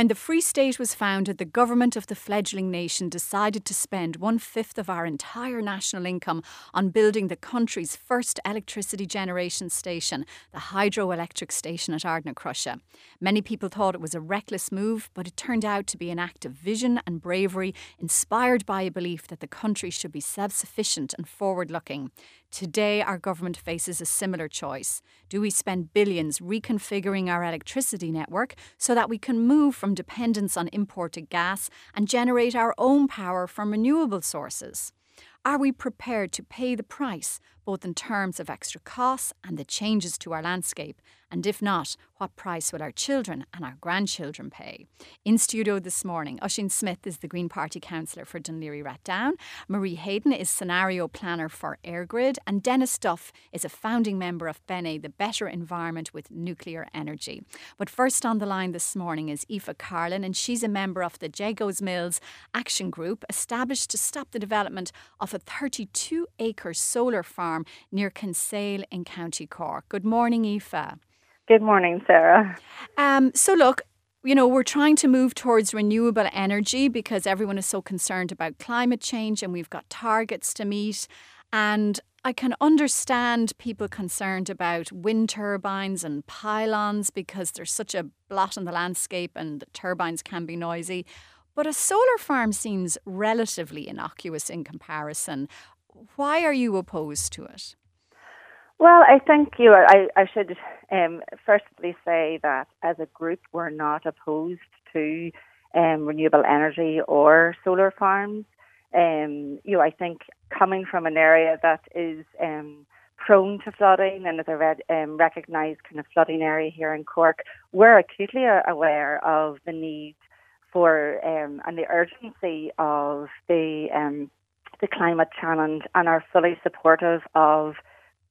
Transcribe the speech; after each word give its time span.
When 0.00 0.08
the 0.08 0.14
Free 0.14 0.40
State 0.40 0.78
was 0.78 0.94
founded, 0.94 1.36
the 1.36 1.44
government 1.44 1.94
of 1.94 2.06
the 2.06 2.14
fledgling 2.14 2.70
nation 2.70 3.10
decided 3.10 3.66
to 3.66 3.74
spend 3.74 4.16
one 4.16 4.38
fifth 4.38 4.78
of 4.78 4.88
our 4.88 5.04
entire 5.04 5.60
national 5.60 6.06
income 6.06 6.42
on 6.72 6.88
building 6.88 7.28
the 7.28 7.36
country's 7.36 7.96
first 7.96 8.40
electricity 8.46 9.04
generation 9.04 9.68
station, 9.68 10.24
the 10.52 10.58
hydroelectric 10.72 11.52
station 11.52 11.92
at 11.92 12.00
Ardna 12.00 12.32
Ardnacrusha. 12.32 12.80
Many 13.20 13.42
people 13.42 13.68
thought 13.68 13.94
it 13.94 14.00
was 14.00 14.14
a 14.14 14.22
reckless 14.22 14.72
move, 14.72 15.10
but 15.12 15.26
it 15.26 15.36
turned 15.36 15.66
out 15.66 15.86
to 15.88 15.98
be 15.98 16.08
an 16.08 16.18
act 16.18 16.46
of 16.46 16.52
vision 16.52 17.02
and 17.06 17.20
bravery 17.20 17.74
inspired 17.98 18.64
by 18.64 18.80
a 18.80 18.90
belief 18.90 19.26
that 19.26 19.40
the 19.40 19.46
country 19.46 19.90
should 19.90 20.12
be 20.12 20.20
self 20.20 20.52
sufficient 20.52 21.12
and 21.18 21.28
forward 21.28 21.70
looking. 21.70 22.10
Today, 22.50 23.00
our 23.00 23.16
government 23.16 23.56
faces 23.56 24.00
a 24.00 24.06
similar 24.06 24.48
choice. 24.48 25.02
Do 25.28 25.40
we 25.40 25.50
spend 25.50 25.94
billions 25.94 26.40
reconfiguring 26.40 27.28
our 27.28 27.44
electricity 27.44 28.10
network 28.10 28.56
so 28.76 28.92
that 28.92 29.08
we 29.08 29.18
can 29.18 29.46
move 29.46 29.76
from 29.76 29.94
dependence 29.94 30.56
on 30.56 30.68
imported 30.72 31.30
gas 31.30 31.70
and 31.94 32.08
generate 32.08 32.56
our 32.56 32.74
own 32.76 33.06
power 33.06 33.46
from 33.46 33.70
renewable 33.70 34.20
sources? 34.20 34.92
Are 35.44 35.58
we 35.58 35.70
prepared 35.70 36.32
to 36.32 36.42
pay 36.42 36.74
the 36.74 36.82
price, 36.82 37.40
both 37.70 37.84
in 37.84 37.94
terms 37.94 38.40
of 38.40 38.50
extra 38.50 38.80
costs 38.80 39.32
and 39.44 39.56
the 39.56 39.64
changes 39.64 40.18
to 40.18 40.32
our 40.32 40.42
landscape? 40.42 41.00
And 41.32 41.46
if 41.46 41.62
not, 41.62 41.96
what 42.16 42.34
price 42.34 42.72
will 42.72 42.82
our 42.82 42.90
children 42.90 43.46
and 43.54 43.64
our 43.64 43.76
grandchildren 43.80 44.50
pay? 44.50 44.86
In 45.24 45.38
studio 45.38 45.78
this 45.78 46.04
morning, 46.04 46.40
Ossian 46.42 46.68
Smyth 46.70 47.06
is 47.06 47.18
the 47.18 47.28
Green 47.28 47.48
Party 47.48 47.78
councillor 47.78 48.24
for 48.24 48.40
Dún 48.40 48.58
Laoghaire-Rathdown, 48.60 49.34
Marie 49.68 49.94
Hayden 49.94 50.32
is 50.32 50.50
scenario 50.50 51.06
planner 51.06 51.48
for 51.48 51.78
EirGrid, 51.84 52.38
and 52.48 52.64
Denis 52.64 52.98
Duff 52.98 53.32
is 53.52 53.64
a 53.64 53.68
founding 53.68 54.18
member 54.18 54.48
of 54.48 54.66
BENE, 54.66 55.00
the 55.02 55.08
Better 55.08 55.46
Environment 55.46 56.12
with 56.12 56.32
Nuclear 56.32 56.88
Energy. 56.92 57.44
But 57.78 57.88
first 57.88 58.26
on 58.26 58.38
the 58.38 58.46
line 58.46 58.72
this 58.72 58.96
morning 58.96 59.28
is 59.28 59.46
Aoife 59.48 59.78
Carlin, 59.78 60.24
and 60.24 60.36
she's 60.36 60.64
a 60.64 60.68
member 60.68 61.04
of 61.04 61.20
the 61.20 61.28
Jagos 61.28 61.80
Mills 61.80 62.20
Action 62.52 62.90
Group, 62.90 63.24
established 63.28 63.88
to 63.90 63.96
stop 63.96 64.32
the 64.32 64.40
development 64.40 64.90
of 65.20 65.32
a 65.32 65.38
32 65.38 66.26
acre 66.40 66.74
solar 66.74 67.22
farm 67.22 67.59
near 67.90 68.10
Kinsale 68.10 68.84
in 68.90 69.04
County 69.04 69.46
Cork. 69.46 69.84
Good 69.88 70.04
morning, 70.04 70.44
Aoife. 70.44 70.98
Good 71.48 71.62
morning, 71.62 72.02
Sarah. 72.06 72.56
Um, 72.96 73.32
so, 73.34 73.54
look, 73.54 73.82
you 74.22 74.34
know, 74.34 74.46
we're 74.46 74.62
trying 74.62 74.96
to 74.96 75.08
move 75.08 75.34
towards 75.34 75.72
renewable 75.72 76.28
energy 76.32 76.88
because 76.88 77.26
everyone 77.26 77.58
is 77.58 77.66
so 77.66 77.80
concerned 77.80 78.30
about 78.30 78.58
climate 78.58 79.00
change 79.00 79.42
and 79.42 79.52
we've 79.52 79.70
got 79.70 79.88
targets 79.88 80.52
to 80.54 80.64
meet. 80.64 81.08
And 81.52 81.98
I 82.22 82.34
can 82.34 82.54
understand 82.60 83.56
people 83.56 83.88
concerned 83.88 84.50
about 84.50 84.92
wind 84.92 85.30
turbines 85.30 86.04
and 86.04 86.26
pylons 86.26 87.08
because 87.08 87.52
there's 87.52 87.72
such 87.72 87.94
a 87.94 88.06
blot 88.28 88.58
in 88.58 88.64
the 88.64 88.72
landscape 88.72 89.32
and 89.34 89.60
the 89.60 89.66
turbines 89.72 90.22
can 90.22 90.44
be 90.44 90.54
noisy. 90.54 91.06
But 91.54 91.66
a 91.66 91.72
solar 91.72 92.18
farm 92.18 92.52
seems 92.52 92.98
relatively 93.06 93.88
innocuous 93.88 94.50
in 94.50 94.64
comparison. 94.64 95.48
Why 96.16 96.42
are 96.44 96.52
you 96.52 96.76
opposed 96.76 97.32
to 97.34 97.44
it? 97.44 97.76
Well, 98.78 99.02
I 99.02 99.18
think 99.18 99.54
you. 99.58 99.70
Are, 99.70 99.84
I, 99.86 100.08
I 100.16 100.26
should 100.32 100.56
um, 100.90 101.22
firstly 101.44 101.94
say 102.04 102.40
that 102.42 102.66
as 102.82 102.96
a 102.98 103.06
group, 103.06 103.40
we're 103.52 103.70
not 103.70 104.06
opposed 104.06 104.60
to 104.92 105.30
um, 105.74 106.06
renewable 106.06 106.42
energy 106.48 107.00
or 107.06 107.54
solar 107.62 107.90
farms. 107.90 108.46
Um, 108.94 109.60
you 109.64 109.76
know, 109.76 109.80
I 109.80 109.90
think 109.90 110.22
coming 110.56 110.84
from 110.90 111.06
an 111.06 111.16
area 111.16 111.58
that 111.62 111.80
is 111.94 112.24
um, 112.42 112.86
prone 113.16 113.60
to 113.64 113.72
flooding 113.72 114.24
and 114.26 114.40
is 114.40 114.46
a 114.48 114.56
red, 114.56 114.82
um, 114.88 115.16
recognised 115.16 115.84
kind 115.84 116.00
of 116.00 116.06
flooding 116.12 116.42
area 116.42 116.70
here 116.74 116.94
in 116.94 117.04
Cork, 117.04 117.40
we're 117.72 117.98
acutely 117.98 118.44
aware 118.66 119.24
of 119.24 119.58
the 119.66 119.72
need 119.72 120.16
for 120.72 121.24
um, 121.24 121.60
and 121.66 121.76
the 121.76 121.86
urgency 121.88 122.70
of 122.78 123.28
the 123.48 123.88
the 124.80 124.88
climate 124.88 125.28
challenge 125.38 125.82
and 125.94 126.08
are 126.08 126.24
fully 126.32 126.58
supportive 126.62 127.22
of 127.34 127.74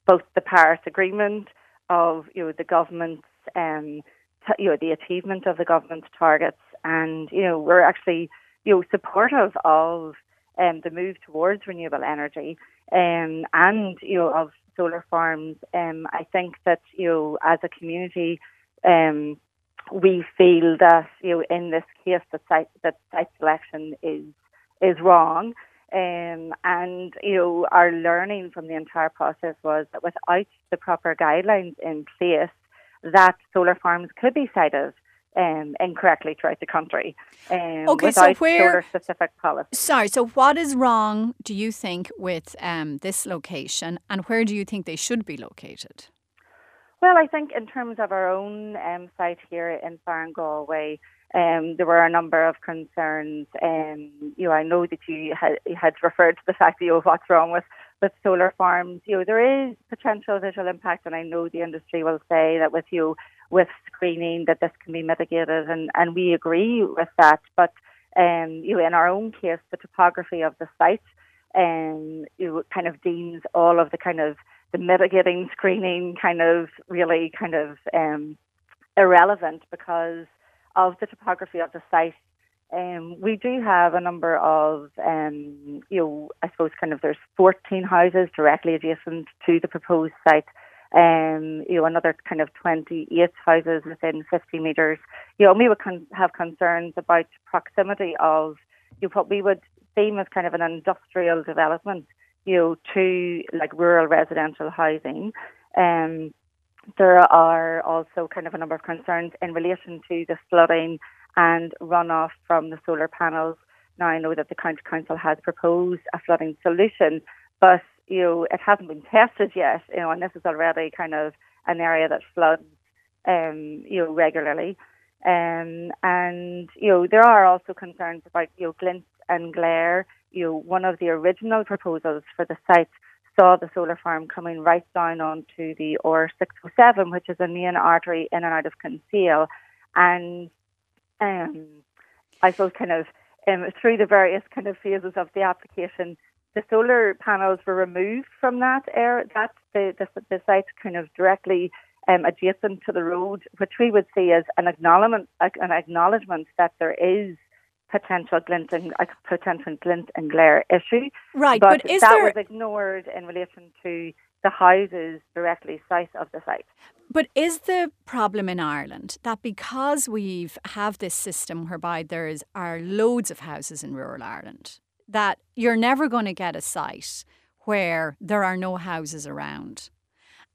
both 0.05 0.21
the 0.35 0.41
Paris 0.41 0.79
Agreement, 0.85 1.47
of 1.89 2.25
you 2.33 2.45
know 2.45 2.53
the 2.57 2.63
government's 2.63 3.23
um, 3.55 4.01
t- 4.47 4.63
you 4.63 4.69
know 4.69 4.77
the 4.79 4.91
achievement 4.91 5.45
of 5.45 5.57
the 5.57 5.65
government's 5.65 6.07
targets, 6.17 6.61
and 6.83 7.29
you 7.31 7.43
know 7.43 7.59
we're 7.59 7.81
actually 7.81 8.29
you 8.63 8.73
know 8.73 8.83
supportive 8.91 9.55
of 9.65 10.15
um, 10.57 10.81
the 10.83 10.91
move 10.91 11.15
towards 11.25 11.67
renewable 11.67 12.03
energy 12.03 12.57
um, 12.91 13.45
and 13.53 13.97
you 14.01 14.17
know 14.17 14.33
of 14.33 14.51
solar 14.75 15.05
farms. 15.09 15.57
Um, 15.73 16.07
I 16.11 16.25
think 16.31 16.55
that 16.65 16.81
you 16.95 17.07
know 17.07 17.37
as 17.43 17.59
a 17.63 17.69
community. 17.69 18.39
Um, 18.83 19.37
we 19.91 20.23
feel 20.37 20.77
that 20.79 21.09
you 21.21 21.31
know 21.31 21.43
in 21.49 21.71
this 21.71 21.83
case 22.05 22.21
that 22.31 22.41
site 22.47 22.69
that 22.83 22.99
site 23.11 23.27
selection 23.39 23.95
is 24.03 24.23
is 24.81 24.99
wrong 25.01 25.53
um, 25.93 26.53
and 26.63 27.13
you 27.23 27.35
know, 27.35 27.67
our 27.71 27.91
learning 27.91 28.51
from 28.51 28.67
the 28.67 28.75
entire 28.75 29.09
process 29.09 29.55
was 29.63 29.85
that 29.91 30.03
without 30.03 30.47
the 30.71 30.77
proper 30.77 31.15
guidelines 31.15 31.75
in 31.83 32.05
place, 32.17 32.49
that 33.03 33.35
solar 33.53 33.75
farms 33.75 34.09
could 34.19 34.33
be 34.33 34.49
sited 34.53 34.93
um, 35.35 35.75
incorrectly 35.79 36.35
throughout 36.39 36.59
the 36.59 36.65
country. 36.65 37.15
Um, 37.49 37.89
okay, 37.89 38.11
so 38.11 38.33
where 38.35 38.85
specific 38.89 39.31
policy. 39.41 39.69
Sorry, 39.73 40.07
so 40.07 40.27
what 40.27 40.57
is 40.57 40.75
wrong? 40.75 41.35
Do 41.43 41.53
you 41.53 41.71
think 41.71 42.11
with 42.17 42.55
um, 42.59 42.97
this 42.97 43.25
location, 43.25 43.99
and 44.09 44.21
where 44.25 44.43
do 44.45 44.55
you 44.55 44.65
think 44.65 44.85
they 44.85 44.95
should 44.95 45.25
be 45.25 45.37
located? 45.37 46.05
Well, 47.01 47.17
I 47.17 47.27
think 47.27 47.51
in 47.55 47.65
terms 47.65 47.97
of 47.99 48.11
our 48.11 48.29
own 48.29 48.75
um, 48.75 49.09
site 49.17 49.37
here 49.49 49.69
in 49.69 49.99
Farrangalway, 50.05 50.99
um, 51.35 51.75
there 51.77 51.85
were 51.85 52.03
a 52.03 52.09
number 52.09 52.47
of 52.47 52.61
concerns. 52.61 53.47
Um, 53.61 54.11
you 54.35 54.47
know, 54.47 54.51
I 54.51 54.63
know 54.63 54.87
that 54.87 54.99
you 55.07 55.35
had, 55.39 55.59
had 55.79 55.93
referred 56.01 56.37
to 56.37 56.41
the 56.47 56.53
fact 56.53 56.79
that 56.79 56.85
you 56.85 56.91
know 56.91 57.01
what's 57.01 57.29
wrong 57.29 57.51
with 57.51 57.63
with 58.01 58.11
solar 58.23 58.53
farms. 58.57 59.01
You 59.05 59.17
know, 59.17 59.23
there 59.25 59.69
is 59.69 59.75
potential 59.89 60.39
visual 60.39 60.67
impact, 60.67 61.05
and 61.05 61.13
I 61.13 61.23
know 61.23 61.47
the 61.47 61.61
industry 61.61 62.03
will 62.03 62.19
say 62.29 62.57
that 62.57 62.71
with 62.71 62.85
you 62.89 63.15
with 63.51 63.67
screening 63.85 64.45
that 64.47 64.59
this 64.59 64.71
can 64.83 64.93
be 64.93 65.03
mitigated, 65.03 65.69
and 65.69 65.91
and 65.93 66.15
we 66.15 66.33
agree 66.33 66.83
with 66.83 67.09
that. 67.19 67.41
But 67.55 67.73
um, 68.17 68.61
you 68.63 68.75
know, 68.75 68.85
in 68.85 68.95
our 68.95 69.07
own 69.07 69.31
case, 69.31 69.59
the 69.69 69.77
topography 69.77 70.41
of 70.41 70.55
the 70.59 70.67
site, 70.79 71.01
um, 71.55 72.25
you 72.39 72.47
know, 72.47 72.63
kind 72.73 72.87
of 72.87 73.01
deems 73.03 73.43
all 73.53 73.79
of 73.79 73.91
the 73.91 73.97
kind 73.97 74.19
of 74.19 74.35
the 74.71 74.79
mitigating 74.79 75.49
screening 75.51 76.15
kind 76.19 76.41
of 76.41 76.69
really 76.87 77.31
kind 77.37 77.53
of 77.53 77.77
um, 77.93 78.37
irrelevant 78.97 79.61
because 79.71 80.25
of 80.79 80.95
the 80.99 81.07
topography 81.07 81.59
of 81.59 81.71
the 81.73 81.81
site, 81.91 82.13
um, 82.71 83.19
we 83.19 83.35
do 83.35 83.61
have 83.61 83.93
a 83.93 83.99
number 83.99 84.37
of, 84.37 84.91
um, 85.05 85.81
you 85.89 85.99
know, 85.99 86.29
I 86.41 86.49
suppose 86.49 86.71
kind 86.79 86.93
of 86.93 87.01
there's 87.01 87.17
14 87.35 87.83
houses 87.83 88.29
directly 88.35 88.75
adjacent 88.75 89.27
to 89.45 89.59
the 89.59 89.67
proposed 89.67 90.13
site. 90.27 90.45
Um, 90.95 91.63
you 91.69 91.75
know, 91.75 91.85
another 91.85 92.15
kind 92.27 92.41
of 92.41 92.49
28 92.53 93.29
houses 93.45 93.83
within 93.85 94.23
50 94.31 94.59
metres. 94.59 94.97
You 95.37 95.45
know, 95.45 95.53
we 95.53 95.69
would 95.69 95.79
con- 95.79 96.07
have 96.13 96.33
concerns 96.33 96.93
about 96.97 97.25
proximity 97.45 98.15
of, 98.19 98.55
you 98.99 99.07
know, 99.07 99.11
what 99.13 99.29
we 99.29 99.41
would 99.41 99.61
deem 99.95 100.17
as 100.17 100.27
kind 100.33 100.47
of 100.47 100.53
an 100.53 100.61
industrial 100.61 101.43
development, 101.43 102.05
you 102.45 102.55
know, 102.55 102.75
to 102.93 103.43
like 103.53 103.73
rural 103.73 104.07
residential 104.07 104.71
housing. 104.71 105.31
Um, 105.77 106.33
there 106.97 107.19
are 107.19 107.81
also 107.83 108.27
kind 108.33 108.47
of 108.47 108.53
a 108.53 108.57
number 108.57 108.75
of 108.75 108.83
concerns 108.83 109.31
in 109.41 109.53
relation 109.53 110.01
to 110.09 110.25
the 110.27 110.37
flooding 110.49 110.99
and 111.35 111.73
runoff 111.81 112.29
from 112.47 112.69
the 112.69 112.79
solar 112.85 113.07
panels. 113.07 113.57
Now 113.97 114.07
I 114.07 114.19
know 114.19 114.33
that 114.35 114.49
the 114.49 114.55
county 114.55 114.81
council 114.89 115.17
has 115.17 115.37
proposed 115.43 116.01
a 116.13 116.19
flooding 116.25 116.55
solution, 116.63 117.21
but 117.59 117.81
you 118.07 118.21
know 118.21 118.43
it 118.49 118.59
hasn't 118.65 118.87
been 118.87 119.03
tested 119.03 119.51
yet. 119.55 119.81
You 119.89 120.01
know, 120.01 120.11
and 120.11 120.21
this 120.21 120.31
is 120.35 120.45
already 120.45 120.91
kind 120.95 121.13
of 121.13 121.33
an 121.67 121.81
area 121.81 122.07
that 122.07 122.21
floods, 122.33 122.63
um, 123.27 123.83
you 123.87 124.03
know, 124.03 124.13
regularly. 124.13 124.77
Um, 125.25 125.91
and 126.01 126.69
you 126.75 126.89
know 126.89 127.07
there 127.09 127.23
are 127.23 127.45
also 127.45 127.73
concerns 127.73 128.23
about 128.25 128.47
you 128.57 128.67
know 128.67 128.75
glint 128.79 129.03
and 129.27 129.53
glare. 129.53 130.05
You 130.31 130.45
know, 130.45 130.55
one 130.55 130.85
of 130.85 130.99
the 130.99 131.09
original 131.09 131.65
proposals 131.65 132.23
for 132.35 132.45
the 132.45 132.57
site 132.67 132.89
saw 133.39 133.55
the 133.55 133.69
solar 133.73 133.97
farm 134.03 134.27
coming 134.27 134.59
right 134.59 134.83
down 134.93 135.21
onto 135.21 135.73
the 135.75 135.97
OR607, 136.03 137.09
which 137.09 137.29
is 137.29 137.37
a 137.39 137.47
main 137.47 137.77
artery 137.77 138.27
in 138.33 138.43
and 138.43 138.53
out 138.53 138.65
of 138.65 138.73
Kinsale. 138.79 139.47
And 139.95 140.49
um, 141.21 141.65
I 142.41 142.51
suppose 142.51 142.71
kind 142.77 142.91
of 142.91 143.05
um, 143.47 143.69
through 143.79 143.97
the 143.97 144.05
various 144.05 144.43
kind 144.53 144.67
of 144.67 144.77
phases 144.77 145.13
of 145.15 145.29
the 145.33 145.41
application, 145.41 146.17
the 146.53 146.63
solar 146.69 147.13
panels 147.13 147.59
were 147.65 147.75
removed 147.75 148.27
from 148.41 148.59
that 148.59 148.83
area, 148.93 149.25
that 149.35 149.51
the, 149.73 149.95
the, 149.97 150.07
the 150.29 150.41
site 150.45 150.65
kind 150.83 150.97
of 150.97 151.07
directly 151.13 151.71
um, 152.09 152.25
adjacent 152.25 152.81
to 152.85 152.91
the 152.91 153.03
road, 153.03 153.43
which 153.57 153.73
we 153.79 153.89
would 153.89 154.05
see 154.13 154.31
as 154.31 154.43
an 154.57 154.67
acknowledgement, 154.67 155.29
an 155.39 155.71
acknowledgement 155.71 156.47
that 156.57 156.73
there 156.79 156.93
is 156.93 157.37
potential 157.91 158.39
glint 158.45 158.71
and 158.71 158.93
a 158.99 159.07
potential 159.27 159.75
glint 159.81 160.09
and 160.15 160.31
glare 160.31 160.63
issue. 160.69 161.09
Right, 161.33 161.59
but, 161.59 161.81
but 161.83 161.91
is 161.91 162.01
that 162.01 162.09
there... 162.09 162.23
was 162.25 162.33
ignored 162.37 163.09
in 163.15 163.25
relation 163.25 163.71
to 163.83 164.13
the 164.43 164.49
houses 164.49 165.21
directly 165.35 165.81
south 165.89 166.09
of 166.19 166.27
the 166.31 166.41
site. 166.45 166.65
But 167.11 167.27
is 167.35 167.59
the 167.59 167.91
problem 168.05 168.47
in 168.47 168.59
Ireland 168.59 169.17
that 169.23 169.41
because 169.41 170.07
we've 170.07 170.57
have 170.73 170.99
this 170.99 171.15
system 171.15 171.67
whereby 171.67 172.03
there's 172.03 172.43
are 172.55 172.79
loads 172.79 173.31
of 173.31 173.39
houses 173.39 173.83
in 173.83 173.95
rural 173.95 174.23
Ireland, 174.23 174.79
that 175.07 175.39
you're 175.55 175.75
never 175.75 176.07
going 176.07 176.25
to 176.25 176.33
get 176.33 176.55
a 176.55 176.61
site 176.61 177.25
where 177.61 178.15
there 178.21 178.43
are 178.43 178.55
no 178.55 178.77
houses 178.77 179.27
around. 179.27 179.89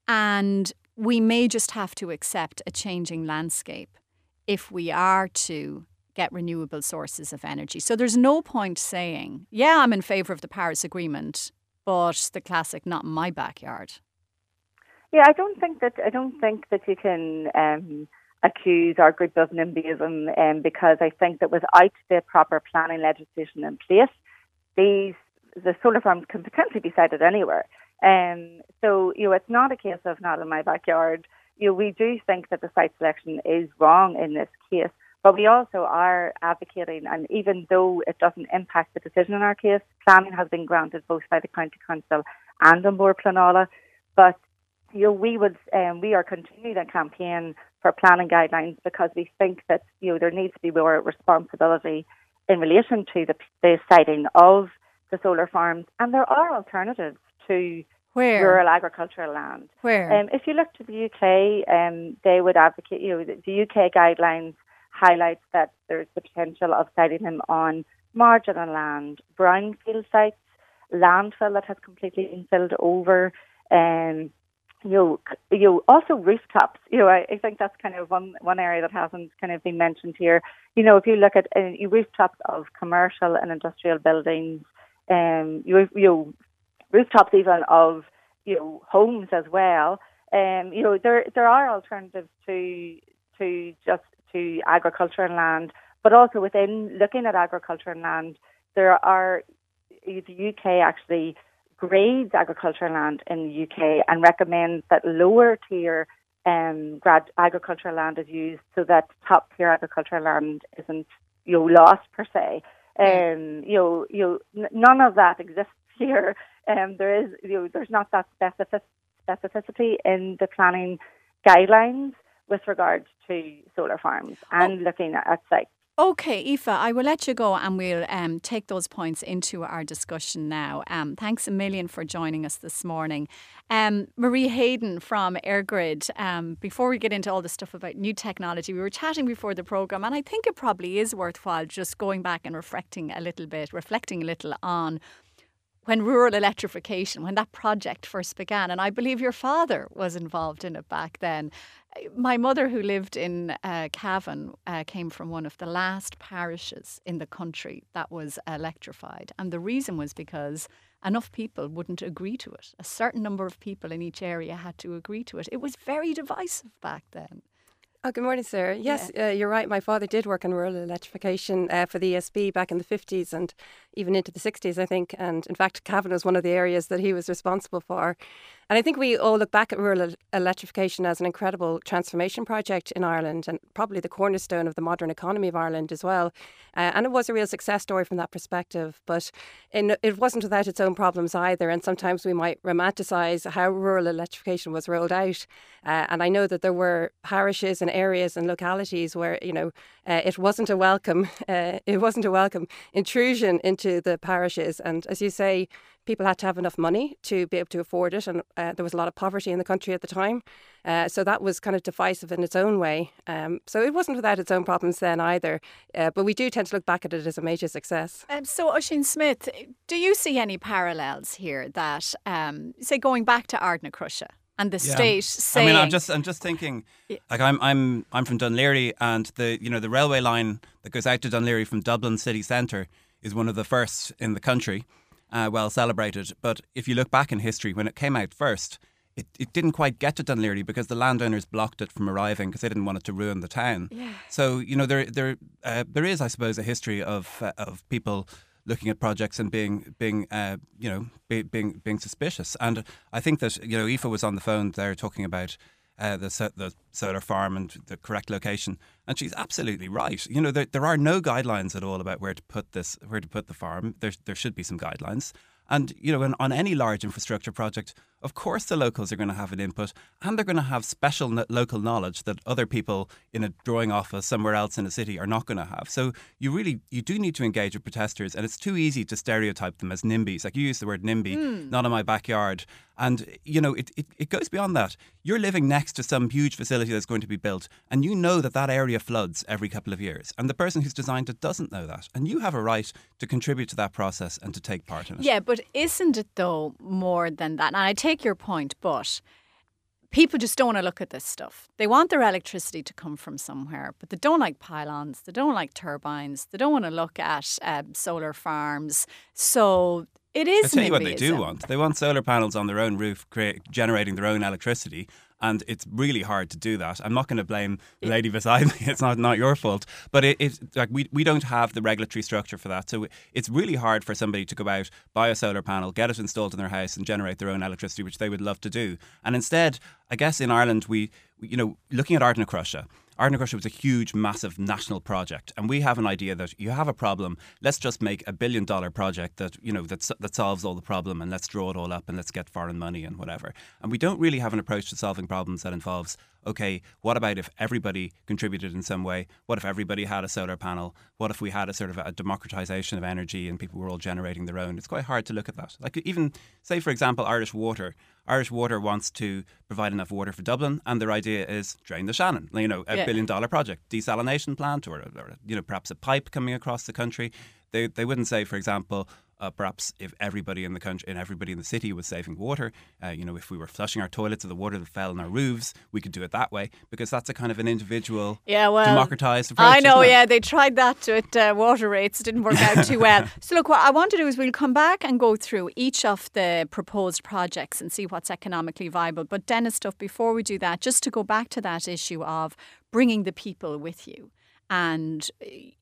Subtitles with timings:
[0.06, 3.98] And we may just have to accept a changing landscape
[4.46, 7.80] if we are to get renewable sources of energy.
[7.80, 11.52] So there's no point saying, yeah, I'm in favour of the Paris Agreement,
[11.84, 13.94] but the classic not in my backyard.
[15.12, 18.08] Yeah, I don't think that I don't think that you can um,
[18.42, 23.64] accuse our group of NIMBYism um, because I think that without the proper planning legislation
[23.64, 24.10] in place,
[24.76, 25.14] these
[25.54, 27.64] the solar farms can potentially be sited anywhere.
[28.02, 31.26] Um, so you know, it's not a case of not in my backyard.
[31.56, 34.90] You know, we do think that the site selection is wrong in this case,
[35.24, 39.54] but we also are advocating, and even though it doesn't impact the decision in our
[39.54, 42.22] case, planning has been granted both by the county council
[42.60, 43.66] and An Bord Pleanála.
[44.14, 44.38] But
[44.92, 49.30] you know, we would um, we are continuing a campaign for planning guidelines because we
[49.38, 52.04] think that you know there needs to be more responsibility
[52.46, 54.68] in relation to the, the siting of
[55.10, 57.16] the solar farms, and there are alternatives
[57.48, 57.82] to
[58.12, 58.44] Where?
[58.44, 59.70] rural agricultural land.
[59.80, 60.12] Where?
[60.12, 63.00] Um, if you look to the UK, um, they would advocate.
[63.00, 64.54] You know, the, the UK guidelines
[64.94, 70.36] highlight that there's the potential of siting them on marginal land, brownfield sites,
[70.92, 73.32] landfill that has completely been filled over,
[73.70, 74.30] um,
[74.84, 75.20] you know,
[75.50, 76.78] you know, also rooftops.
[76.90, 79.62] You know, I, I think that's kind of one one area that hasn't kind of
[79.64, 80.42] been mentioned here.
[80.76, 84.62] You know, if you look at uh, rooftops of commercial and industrial buildings,
[85.10, 86.34] um, you you know,
[86.92, 88.04] rooftops even of
[88.44, 90.00] you know homes as well.
[90.32, 92.98] Um, you know, there there are alternatives to
[93.38, 94.02] to just
[94.34, 95.72] to agriculture and land,
[96.02, 98.38] but also within looking at agriculture and land,
[98.74, 99.42] there are
[100.06, 101.34] the UK actually
[101.76, 106.06] grades agricultural land in the UK and recommends that lower tier
[106.46, 111.06] um, grad agricultural land is used so that top tier agricultural land isn't
[111.44, 112.62] you know lost per se.
[112.98, 116.36] Um, you know, you know, none of that exists here.
[116.68, 118.82] Um, there is, you know, there's not that specific
[119.26, 120.98] specificity in the planning
[121.46, 122.12] guidelines
[122.48, 124.84] with regard to solar farms and oh.
[124.84, 125.70] looking at sites.
[125.96, 129.84] Okay, Aoife, I will let you go and we'll um, take those points into our
[129.84, 130.82] discussion now.
[130.88, 133.28] Um, thanks a million for joining us this morning.
[133.70, 138.12] Um, Marie Hayden from EirGrid, um, before we get into all the stuff about new
[138.12, 141.96] technology, we were chatting before the programme, and I think it probably is worthwhile just
[141.96, 144.98] going back and reflecting a little bit, reflecting a little on
[145.84, 150.64] when rural electrification, when that project first began, and I believe your father was involved
[150.64, 151.50] in it back then.
[152.16, 157.00] My mother, who lived in uh, Cavan, uh, came from one of the last parishes
[157.06, 159.32] in the country that was electrified.
[159.38, 160.68] And the reason was because
[161.04, 162.74] enough people wouldn't agree to it.
[162.78, 165.48] A certain number of people in each area had to agree to it.
[165.52, 167.42] It was very divisive back then.
[168.06, 168.76] Oh, good morning, Sarah.
[168.76, 169.28] Yes, yeah.
[169.28, 169.66] uh, you're right.
[169.66, 173.32] My father did work in rural electrification uh, for the ESB back in the 50s
[173.32, 173.54] and
[173.94, 175.14] even into the 60s, I think.
[175.16, 178.18] And in fact, Cavan was one of the areas that he was responsible for.
[178.70, 182.92] And I think we all look back at rural electrification as an incredible transformation project
[182.92, 186.32] in Ireland and probably the cornerstone of the modern economy of Ireland as well.
[186.76, 189.00] Uh, and it was a real success story from that perspective.
[189.06, 189.30] But
[189.70, 191.68] in, it wasn't without its own problems either.
[191.68, 195.46] And sometimes we might romanticise how rural electrification was rolled out.
[195.84, 199.72] Uh, and I know that there were parishes and areas and localities where, you know,
[200.06, 204.80] uh, it wasn't a welcome, uh, it wasn't a welcome intrusion into the parishes.
[204.80, 205.68] And as you say,
[206.04, 208.84] people had to have enough money to be able to afford it, and uh, there
[208.84, 210.42] was a lot of poverty in the country at the time.
[210.84, 213.10] Uh, so that was kind of divisive in its own way.
[213.26, 215.60] Um, so it wasn't without its own problems then either.
[215.94, 218.24] Uh, but we do tend to look back at it as a major success.
[218.28, 219.48] Um, so, Ossian Smyth,
[219.86, 224.28] do you see any parallels here that, um, say, going back to Ardna Ardnacrusha?
[224.58, 224.94] and the yeah.
[224.94, 225.68] state saying.
[225.68, 226.84] I mean, I'm just I'm just thinking,
[227.30, 230.90] like I'm I'm I'm from Dún Laoghaire, and the you know the railway line that
[230.90, 232.86] goes out to Dún Laoghaire from Dublin city centre
[233.22, 234.84] is one of the first in the country
[235.34, 236.32] uh, well celebrated.
[236.40, 238.78] But if you look back in history, when it came out first,
[239.16, 242.62] it, it didn't quite get to Laoghaire because the landowners blocked it from arriving because
[242.62, 243.88] they didn't want it to ruin the town.
[243.90, 244.12] Yeah.
[244.30, 247.86] So you know there there uh, there is, I suppose, a history of uh, of
[247.88, 248.28] people
[248.66, 252.56] looking at projects and being being uh, you know be, being being suspicious.
[252.60, 255.56] And I think that you know Aoife was on the phone there talking about
[255.98, 258.78] uh, the the solar farm and the correct location.
[259.06, 260.24] And she's absolutely right.
[260.26, 263.20] You know, there, there are no guidelines at all about where to put this, where
[263.20, 263.94] to put the farm.
[264.00, 265.32] There there should be some guidelines.
[265.70, 267.94] And you know, on any large infrastructure project,
[268.24, 270.84] of course the locals are going to have an input and they're going to have
[270.84, 274.90] special no- local knowledge that other people in a drawing office somewhere else in a
[274.90, 275.86] city are not going to have.
[275.88, 279.16] So you really you do need to engage with protesters, and it's too easy to
[279.16, 280.44] stereotype them as NIMBYs.
[280.44, 281.70] Like you use the word NIMBY, mm.
[281.70, 282.64] not in my backyard.
[282.96, 284.96] And, you know, it, it, it goes beyond that.
[285.24, 288.40] You're living next to some huge facility that's going to be built, and you know
[288.40, 290.32] that that area floods every couple of years.
[290.38, 292.08] And the person who's designed it doesn't know that.
[292.14, 295.16] And you have a right to contribute to that process and to take part in
[295.16, 295.22] it.
[295.22, 297.68] Yeah, but isn't it, though, more than that?
[297.68, 299.20] And I take your point, but
[300.10, 301.68] people just don't want to look at this stuff.
[301.76, 305.54] They want their electricity to come from somewhere, but they don't like pylons, they don't
[305.54, 309.06] like turbines, they don't want to look at um, solar farms.
[309.32, 310.66] So it is.
[310.66, 311.66] I tell you what they do want.
[311.66, 315.08] They want solar panels on their own roof, create, generating their own electricity,
[315.44, 317.00] and it's really hard to do that.
[317.04, 319.84] I'm not going to blame the lady beside me; it's not not your fault.
[320.10, 323.50] But it, it's like we we don't have the regulatory structure for that, so it's
[323.50, 326.58] really hard for somebody to go out, buy a solar panel, get it installed in
[326.58, 328.96] their house, and generate their own electricity, which they would love to do.
[329.22, 329.78] And instead,
[330.10, 331.10] I guess in Ireland, we
[331.40, 332.22] you know looking at
[333.18, 336.70] Ardnacrusha Ardnacrusha was a huge, massive national project, and we have an idea that you
[336.70, 337.36] have a problem.
[337.62, 340.82] Let's just make a billion dollar project that you know that that solves all the
[340.82, 343.54] problem, and let's draw it all up, and let's get foreign money and whatever.
[343.82, 347.38] And we don't really have an approach to solving problems that involves okay, what about
[347.38, 349.26] if everybody contributed in some way?
[349.46, 350.94] What if everybody had a solar panel?
[351.16, 353.98] What if we had a sort of a democratization of energy and people were all
[353.98, 354.78] generating their own?
[354.78, 355.76] It's quite hard to look at that.
[355.80, 356.32] Like even
[356.62, 357.94] say, for example, Irish Water.
[358.26, 362.12] Irish Water wants to provide enough water for Dublin, and their idea is drain the
[362.12, 362.48] Shannon.
[362.54, 363.04] You know, a yeah.
[363.06, 366.92] billion dollar project, desalination plant, or, or you know perhaps a pipe coming across the
[366.92, 367.32] country.
[367.72, 369.08] They they wouldn't say, for example,
[369.40, 372.72] uh, perhaps if everybody in the country and everybody in the city was saving water,
[373.02, 375.20] uh, you know, if we were flushing our toilets of the water that fell on
[375.20, 378.40] our roofs, we could do it that way because that's a kind of an individual,
[378.46, 379.76] yeah, well, democratized approach.
[379.76, 382.98] I know, yeah, they tried that at uh, water rates, it didn't work out too
[382.98, 383.28] well.
[383.40, 386.04] so look, what I want to do is we'll come back and go through each
[386.04, 389.24] of the proposed projects and see what's economically viable.
[389.24, 392.56] But Denis, stuff before we do that, just to go back to that issue of
[392.90, 394.30] bringing the people with you
[394.70, 395.30] and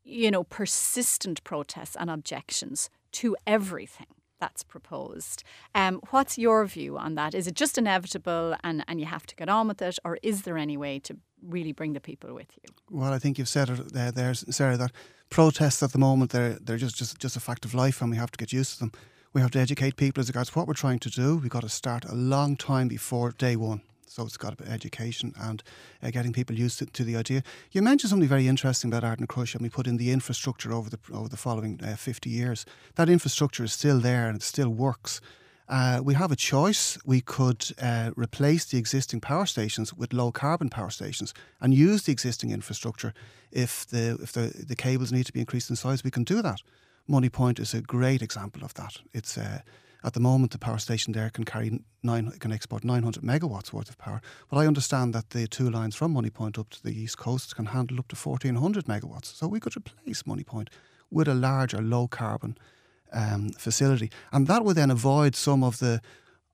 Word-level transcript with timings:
you 0.04 0.30
know 0.30 0.44
persistent 0.44 1.42
protests 1.44 1.96
and 1.96 2.10
objections 2.10 2.90
to 3.12 3.36
everything 3.46 4.06
that's 4.40 4.64
proposed. 4.64 5.44
Um, 5.72 6.00
what's 6.10 6.36
your 6.36 6.64
view 6.66 6.98
on 6.98 7.14
that? 7.14 7.32
Is 7.32 7.46
it 7.46 7.54
just 7.54 7.78
inevitable 7.78 8.56
and, 8.64 8.84
and 8.88 8.98
you 8.98 9.06
have 9.06 9.24
to 9.26 9.36
get 9.36 9.48
on 9.48 9.68
with 9.68 9.80
it, 9.80 10.00
or 10.04 10.18
is 10.22 10.42
there 10.42 10.58
any 10.58 10.76
way 10.76 10.98
to 10.98 11.16
really 11.40 11.72
bring 11.72 11.92
the 11.92 12.00
people 12.00 12.34
with 12.34 12.48
you? 12.56 12.74
Well, 12.90 13.12
I 13.12 13.20
think 13.20 13.38
you've 13.38 13.48
said 13.48 13.68
it 13.68 13.92
there, 13.92 14.10
there 14.10 14.34
Sarah, 14.34 14.76
that 14.76 14.90
protests 15.30 15.82
at 15.82 15.92
the 15.92 15.98
moment, 15.98 16.32
they're, 16.32 16.58
they're 16.60 16.76
just, 16.76 16.96
just, 16.96 17.18
just 17.20 17.36
a 17.36 17.40
fact 17.40 17.64
of 17.64 17.72
life 17.72 18.02
and 18.02 18.10
we 18.10 18.16
have 18.16 18.32
to 18.32 18.36
get 18.36 18.52
used 18.52 18.74
to 18.74 18.78
them. 18.80 18.92
We 19.32 19.40
have 19.40 19.52
to 19.52 19.60
educate 19.60 19.96
people 19.96 20.20
as 20.20 20.28
regards 20.28 20.54
what 20.54 20.66
we're 20.66 20.74
trying 20.74 20.98
to 21.00 21.10
do. 21.10 21.36
We've 21.36 21.48
got 21.48 21.62
to 21.62 21.68
start 21.68 22.04
a 22.04 22.14
long 22.14 22.56
time 22.56 22.88
before 22.88 23.30
day 23.30 23.54
one. 23.56 23.82
So 24.12 24.26
it's 24.26 24.36
got 24.36 24.60
education 24.60 25.32
and 25.40 25.62
uh, 26.02 26.10
getting 26.10 26.34
people 26.34 26.54
used 26.54 26.78
to, 26.80 26.86
to, 26.86 27.02
the 27.02 27.16
idea. 27.16 27.42
You 27.70 27.80
mentioned 27.80 28.10
something 28.10 28.28
very 28.28 28.46
interesting 28.46 28.92
about 28.92 29.04
Ardnacrusha, 29.04 29.54
and 29.54 29.62
we 29.62 29.70
put 29.70 29.86
in 29.86 29.96
the 29.96 30.10
infrastructure 30.10 30.70
over 30.70 30.90
the 30.90 30.98
over 31.14 31.30
the 31.30 31.38
following 31.38 31.80
uh, 31.82 31.96
50 31.96 32.28
years. 32.28 32.66
That 32.96 33.08
infrastructure 33.08 33.64
is 33.64 33.72
still 33.72 34.00
there 34.00 34.28
and 34.28 34.36
it 34.36 34.42
still 34.42 34.68
works. 34.68 35.22
Uh, 35.66 36.00
we 36.04 36.12
have 36.12 36.30
a 36.30 36.36
choice. 36.36 36.98
We 37.06 37.22
could 37.22 37.64
uh, 37.80 38.10
replace 38.14 38.66
the 38.66 38.76
existing 38.76 39.20
power 39.22 39.46
stations 39.46 39.94
with 39.94 40.12
low 40.12 40.30
carbon 40.30 40.68
power 40.68 40.90
stations 40.90 41.32
and 41.58 41.72
use 41.72 42.02
the 42.02 42.12
existing 42.12 42.50
infrastructure. 42.50 43.14
If 43.50 43.86
the 43.86 44.18
if 44.22 44.32
the, 44.32 44.52
the 44.68 44.76
cables 44.76 45.10
need 45.10 45.24
to 45.24 45.32
be 45.32 45.40
increased 45.40 45.70
in 45.70 45.76
size, 45.76 46.04
we 46.04 46.10
can 46.10 46.24
do 46.24 46.42
that. 46.42 46.60
Moneypoint 47.08 47.58
is 47.58 47.72
a 47.72 47.80
great 47.80 48.20
example 48.20 48.62
of 48.62 48.74
that. 48.74 49.00
It's 49.14 49.38
uh, 49.38 49.60
at 50.04 50.14
the 50.14 50.20
moment, 50.20 50.52
the 50.52 50.58
power 50.58 50.78
station 50.78 51.12
there 51.12 51.30
can 51.30 51.44
carry 51.44 51.80
nine, 52.02 52.30
can 52.38 52.52
export 52.52 52.84
900 52.84 53.22
megawatts 53.22 53.72
worth 53.72 53.88
of 53.88 53.98
power. 53.98 54.20
But 54.50 54.58
I 54.58 54.66
understand 54.66 55.14
that 55.14 55.30
the 55.30 55.46
two 55.46 55.70
lines 55.70 55.94
from 55.94 56.14
Moneypoint 56.14 56.58
up 56.58 56.70
to 56.70 56.82
the 56.82 56.90
east 56.90 57.18
coast 57.18 57.54
can 57.54 57.66
handle 57.66 57.98
up 57.98 58.08
to 58.08 58.16
1400 58.16 58.86
megawatts. 58.86 59.36
So 59.36 59.46
we 59.46 59.60
could 59.60 59.76
replace 59.76 60.22
Moneypoint 60.24 60.68
with 61.10 61.28
a 61.28 61.34
larger, 61.34 61.80
low 61.80 62.08
carbon 62.08 62.56
um, 63.12 63.50
facility, 63.50 64.10
and 64.32 64.46
that 64.46 64.64
would 64.64 64.76
then 64.76 64.90
avoid 64.90 65.36
some 65.36 65.62
of 65.62 65.78
the 65.78 66.00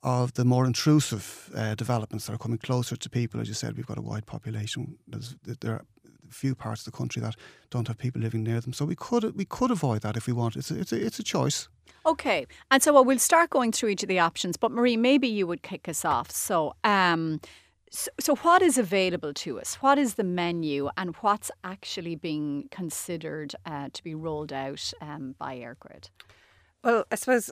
of 0.02 0.34
the 0.34 0.44
more 0.44 0.64
intrusive 0.64 1.50
uh, 1.56 1.74
developments 1.74 2.26
that 2.26 2.32
are 2.32 2.38
coming 2.38 2.58
closer 2.58 2.96
to 2.96 3.10
people. 3.10 3.40
As 3.40 3.48
you 3.48 3.54
said, 3.54 3.76
we've 3.76 3.86
got 3.86 3.98
a 3.98 4.02
wide 4.02 4.26
population. 4.26 4.96
There's, 5.08 5.34
there 5.60 5.72
are 5.72 5.84
few 6.30 6.54
parts 6.54 6.87
of 6.87 6.92
the 6.92 6.97
country 6.97 7.20
that 7.23 7.37
don't 7.70 7.88
have 7.88 7.99
people 7.99 8.20
living 8.20 8.42
near 8.44 8.61
them. 8.61 8.73
So 8.73 8.85
we 8.85 8.97
could 8.97 9.37
we 9.37 9.44
could 9.44 9.70
avoid 9.70 10.02
that 10.02 10.16
if 10.16 10.26
we 10.26 10.32
want. 10.32 10.56
It's 10.56 10.70
a, 10.70 10.78
it's 10.78 10.92
a, 10.92 11.04
it's 11.04 11.18
a 11.18 11.23
choice. 11.23 11.68
Okay, 12.06 12.47
and 12.70 12.82
so 12.82 12.92
well, 12.92 13.04
we'll 13.04 13.18
start 13.18 13.50
going 13.50 13.73
through 13.73 13.90
each 13.90 14.02
of 14.02 14.08
the 14.08 14.18
options. 14.18 14.56
But 14.56 14.70
Marie, 14.70 14.97
maybe 14.97 15.28
you 15.28 15.47
would 15.47 15.62
kick 15.62 15.88
us 15.88 16.04
off. 16.04 16.30
So. 16.30 16.75
Um, 16.85 17.40
so, 17.90 18.11
so, 18.20 18.37
what 18.37 18.61
is 18.61 18.76
available 18.76 19.32
to 19.32 19.58
us? 19.58 19.76
What 19.76 19.97
is 19.97 20.16
the 20.16 20.25
menu, 20.25 20.90
and 20.99 21.16
what's 21.23 21.50
actually 21.64 22.16
being 22.16 22.68
considered 22.70 23.54
uh, 23.64 23.88
to 23.94 24.04
be 24.04 24.14
rolled 24.14 24.52
out 24.52 24.92
um, 25.00 25.37
by 25.38 25.56
EirGrid? 25.56 26.11
Well, 26.85 27.04
I 27.11 27.14
suppose 27.14 27.50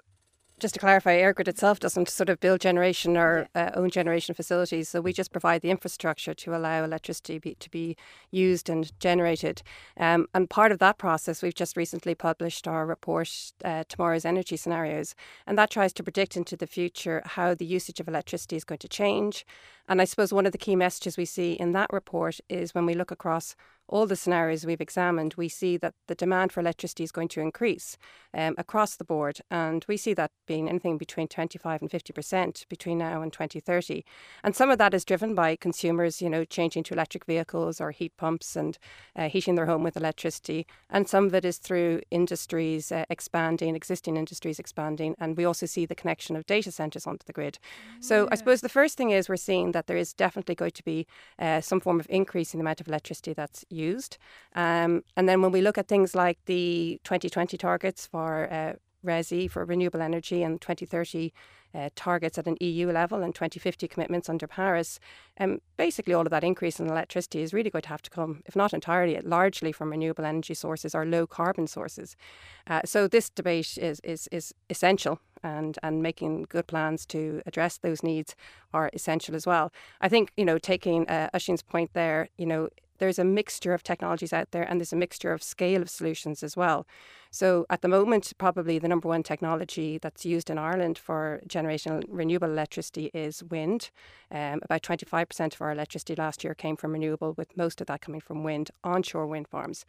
just 0.59 0.73
to 0.73 0.81
clarify, 0.81 1.19
EirGrid 1.19 1.49
itself 1.49 1.81
doesn't 1.81 2.09
sort 2.09 2.31
of 2.31 2.41
build 2.41 2.61
generation 2.63 3.15
or 3.17 3.47
uh, 3.55 3.71
own 3.75 3.91
generation 3.91 4.35
facilities. 4.35 4.89
So 4.89 5.03
we 5.03 5.13
just 5.13 5.31
provide 5.31 5.61
the 5.61 5.71
infrastructure 5.71 6.33
to 6.33 6.57
allow 6.57 6.83
electricity 6.83 7.39
be, 7.39 7.55
to 7.57 7.71
be 7.71 7.95
used 8.31 8.71
and 8.71 8.91
generated. 8.99 9.63
Um, 9.99 10.27
and 10.33 10.49
part 10.49 10.73
of 10.73 10.79
that 10.79 10.97
process, 10.97 11.43
we've 11.43 11.55
just 11.55 11.77
recently 11.77 12.15
published 12.15 12.67
our 12.67 12.87
report, 12.87 13.31
uh, 13.65 13.85
Tomorrow's 13.89 14.25
Energy 14.25 14.57
Scenarios. 14.57 15.15
And 15.47 15.59
that 15.59 15.71
tries 15.71 15.93
to 15.93 16.03
predict 16.03 16.39
into 16.39 16.57
the 16.57 16.67
future 16.67 17.23
how 17.25 17.55
the 17.55 17.67
usage 17.67 18.01
of 18.01 18.09
electricity 18.09 18.57
is 18.57 18.65
going 18.65 18.79
to 18.79 18.89
change. 18.89 19.45
And 19.89 20.01
I 20.01 20.05
suppose 20.05 20.33
one 20.33 20.47
of 20.47 20.53
the 20.53 20.59
key 20.59 20.75
messages 20.75 21.19
we 21.19 21.27
see 21.27 21.53
in 21.53 21.73
that 21.73 21.93
report 21.93 22.41
is 22.49 22.75
when 22.75 22.87
we 22.87 22.95
look 22.95 23.11
across 23.11 23.55
all 23.89 24.07
the 24.07 24.17
scenarios 24.17 24.67
we've 24.67 24.81
examined, 24.81 25.35
we 25.37 25.49
see 25.49 25.77
that 25.77 25.95
the 26.09 26.15
demand 26.15 26.51
for 26.51 26.61
electricity 26.61 27.05
is 27.05 27.13
going 27.13 27.29
to 27.29 27.41
increase 27.41 27.97
um, 28.37 28.55
across 28.59 28.97
the 28.97 29.05
board. 29.05 29.41
And 29.51 29.85
we 29.89 29.97
see 29.97 30.15
that 30.15 30.31
being 30.47 30.69
anything 30.69 30.99
between 30.99 31.27
25 31.27 31.81
and 31.83 31.91
50% 31.91 32.69
between 32.69 32.99
now 32.99 33.23
and 33.23 33.33
2030. 33.33 34.05
And 34.45 34.55
some 34.55 34.71
of 34.71 34.79
that 34.79 34.95
is 34.95 35.05
driven 35.05 35.35
by 35.35 35.57
consumers, 35.57 36.21
you 36.21 36.29
know, 36.29 36.45
changing 36.45 36.85
to 36.85 36.95
electric 36.95 37.25
vehicles 37.25 37.81
or 37.81 37.91
heat 37.91 38.13
pumps 38.17 38.55
and 38.55 38.79
uh, 39.17 39.29
heating 39.29 39.55
their 39.55 39.67
home 39.67 39.83
with 39.83 39.97
electricity. 39.97 40.67
And 40.91 41.09
some 41.09 41.25
of 41.27 41.35
it 41.35 41.45
is 41.45 41.57
through 41.57 42.03
industries 42.11 42.93
uh, 42.93 43.07
expanding, 43.09 43.75
existing 43.75 44.17
industries 44.17 44.59
expanding. 44.59 45.15
And 45.19 45.37
we 45.37 45.45
also 45.47 45.67
see 45.67 45.87
the 45.87 45.95
connection 45.95 46.37
of 46.37 46.47
data 46.47 46.71
centres 46.71 47.07
onto 47.07 47.25
the 47.25 47.33
grid. 47.33 47.59
So 48.01 48.25
yeah. 48.25 48.29
I 48.33 48.35
suppose 48.35 48.61
the 48.61 48.69
first 48.69 48.99
thing 48.99 49.11
is 49.11 49.29
we're 49.29 49.37
seeing 49.37 49.73
that 49.73 49.87
there 49.87 49.97
is 49.97 50.13
definitely 50.13 50.55
going 50.55 50.73
to 50.73 50.85
be 50.85 51.07
uh, 51.39 51.63
some 51.63 51.81
form 51.81 51.99
of 51.99 52.07
increase 52.11 52.53
in 52.53 52.59
the 52.59 52.65
amount 52.65 52.83
of 52.83 52.89
electricity 52.89 53.33
that's 53.33 53.65
used. 53.71 54.19
Um, 54.55 55.03
and 55.17 55.27
then 55.27 55.41
when 55.41 55.53
we 55.53 55.63
look 55.63 55.79
at 55.79 55.89
things 55.89 56.15
like 56.15 56.39
the 56.45 57.01
2020 57.05 57.57
targets 57.57 58.07
for 58.07 58.26
uh, 58.35 58.73
RES-E 59.03 59.49
for 59.49 59.65
renewable 59.65 60.03
energy 60.03 60.43
and 60.43 60.61
2030 60.61 61.33
uh, 61.75 61.91
targets 61.95 62.39
at 62.39 62.47
an 62.47 62.57
EU 62.61 62.91
level 62.91 63.23
and 63.23 63.35
2050 63.35 63.87
commitments 63.89 64.29
under 64.29 64.47
Paris, 64.47 64.99
um, 65.39 65.61
basically 65.77 66.15
all 66.15 66.23
of 66.23 66.31
that 66.31 66.45
increase 66.45 66.81
in 66.81 66.87
electricity 66.87 67.43
is 67.43 67.53
really 67.53 67.71
going 67.71 67.83
to 67.83 67.89
have 67.89 68.03
to 68.03 68.11
come, 68.11 68.43
if 68.47 68.57
not 68.57 68.73
entirely, 68.73 69.21
largely 69.21 69.73
from 69.73 69.91
renewable 69.91 70.25
energy 70.25 70.55
sources 70.55 70.95
or 70.95 71.05
low 71.05 71.27
carbon 71.27 71.67
sources. 71.67 72.17
Uh, 72.67 72.81
so 72.85 73.07
this 73.07 73.29
debate 73.29 73.77
is, 73.79 74.01
is, 74.01 74.29
is 74.33 74.55
essential 74.71 75.21
and, 75.43 75.79
and 75.83 76.03
making 76.03 76.47
good 76.49 76.67
plans 76.67 77.05
to 77.07 77.43
address 77.47 77.77
those 77.79 78.03
needs 78.03 78.35
are 78.73 78.91
essential 78.95 79.35
as 79.35 79.47
well. 79.47 79.73
I 80.01 80.09
think, 80.09 80.33
you 80.37 80.45
know, 80.45 80.59
taking 80.59 81.07
uh, 81.09 81.29
Ossian's 81.35 81.63
point 81.63 81.91
there, 81.93 82.29
you 82.39 82.47
know, 82.47 82.71
there's 82.99 83.19
a 83.19 83.25
mixture 83.25 83.75
of 83.75 83.83
technologies 83.83 84.33
out 84.33 84.53
there 84.53 84.63
and 84.63 84.81
there's 84.81 84.93
a 84.93 84.97
mixture 84.97 85.33
of 85.33 85.43
scale 85.43 85.83
of 85.83 85.91
solutions 85.91 86.43
as 86.43 86.57
well. 86.57 86.87
So 87.31 87.67
at 87.71 87.83
the 87.83 87.89
moment, 87.89 88.33
probably 88.39 88.79
the 88.79 88.89
number 88.89 89.09
one 89.09 89.23
technology 89.23 89.99
that's 89.99 90.25
used 90.25 90.51
in 90.51 90.59
Ireland 90.59 90.99
for 90.99 91.41
generation 91.47 92.03
renewable 92.09 92.51
electricity 92.51 93.11
is 93.13 93.43
wind. 93.45 93.91
Um, 94.31 94.61
about 94.63 94.83
25% 94.83 95.55
of 95.55 95.61
our 95.61 95.73
electricity 95.73 96.15
last 96.15 96.43
year 96.43 96.55
came 96.55 96.77
from 96.77 96.93
renewable, 96.93 97.35
with 97.35 97.57
most 97.57 97.81
of 97.81 97.87
that 97.87 98.01
coming 98.01 98.21
from 98.21 98.43
wind, 98.43 98.71
onshore 98.83 99.27
wind 99.27 99.49
farms. 99.49 99.85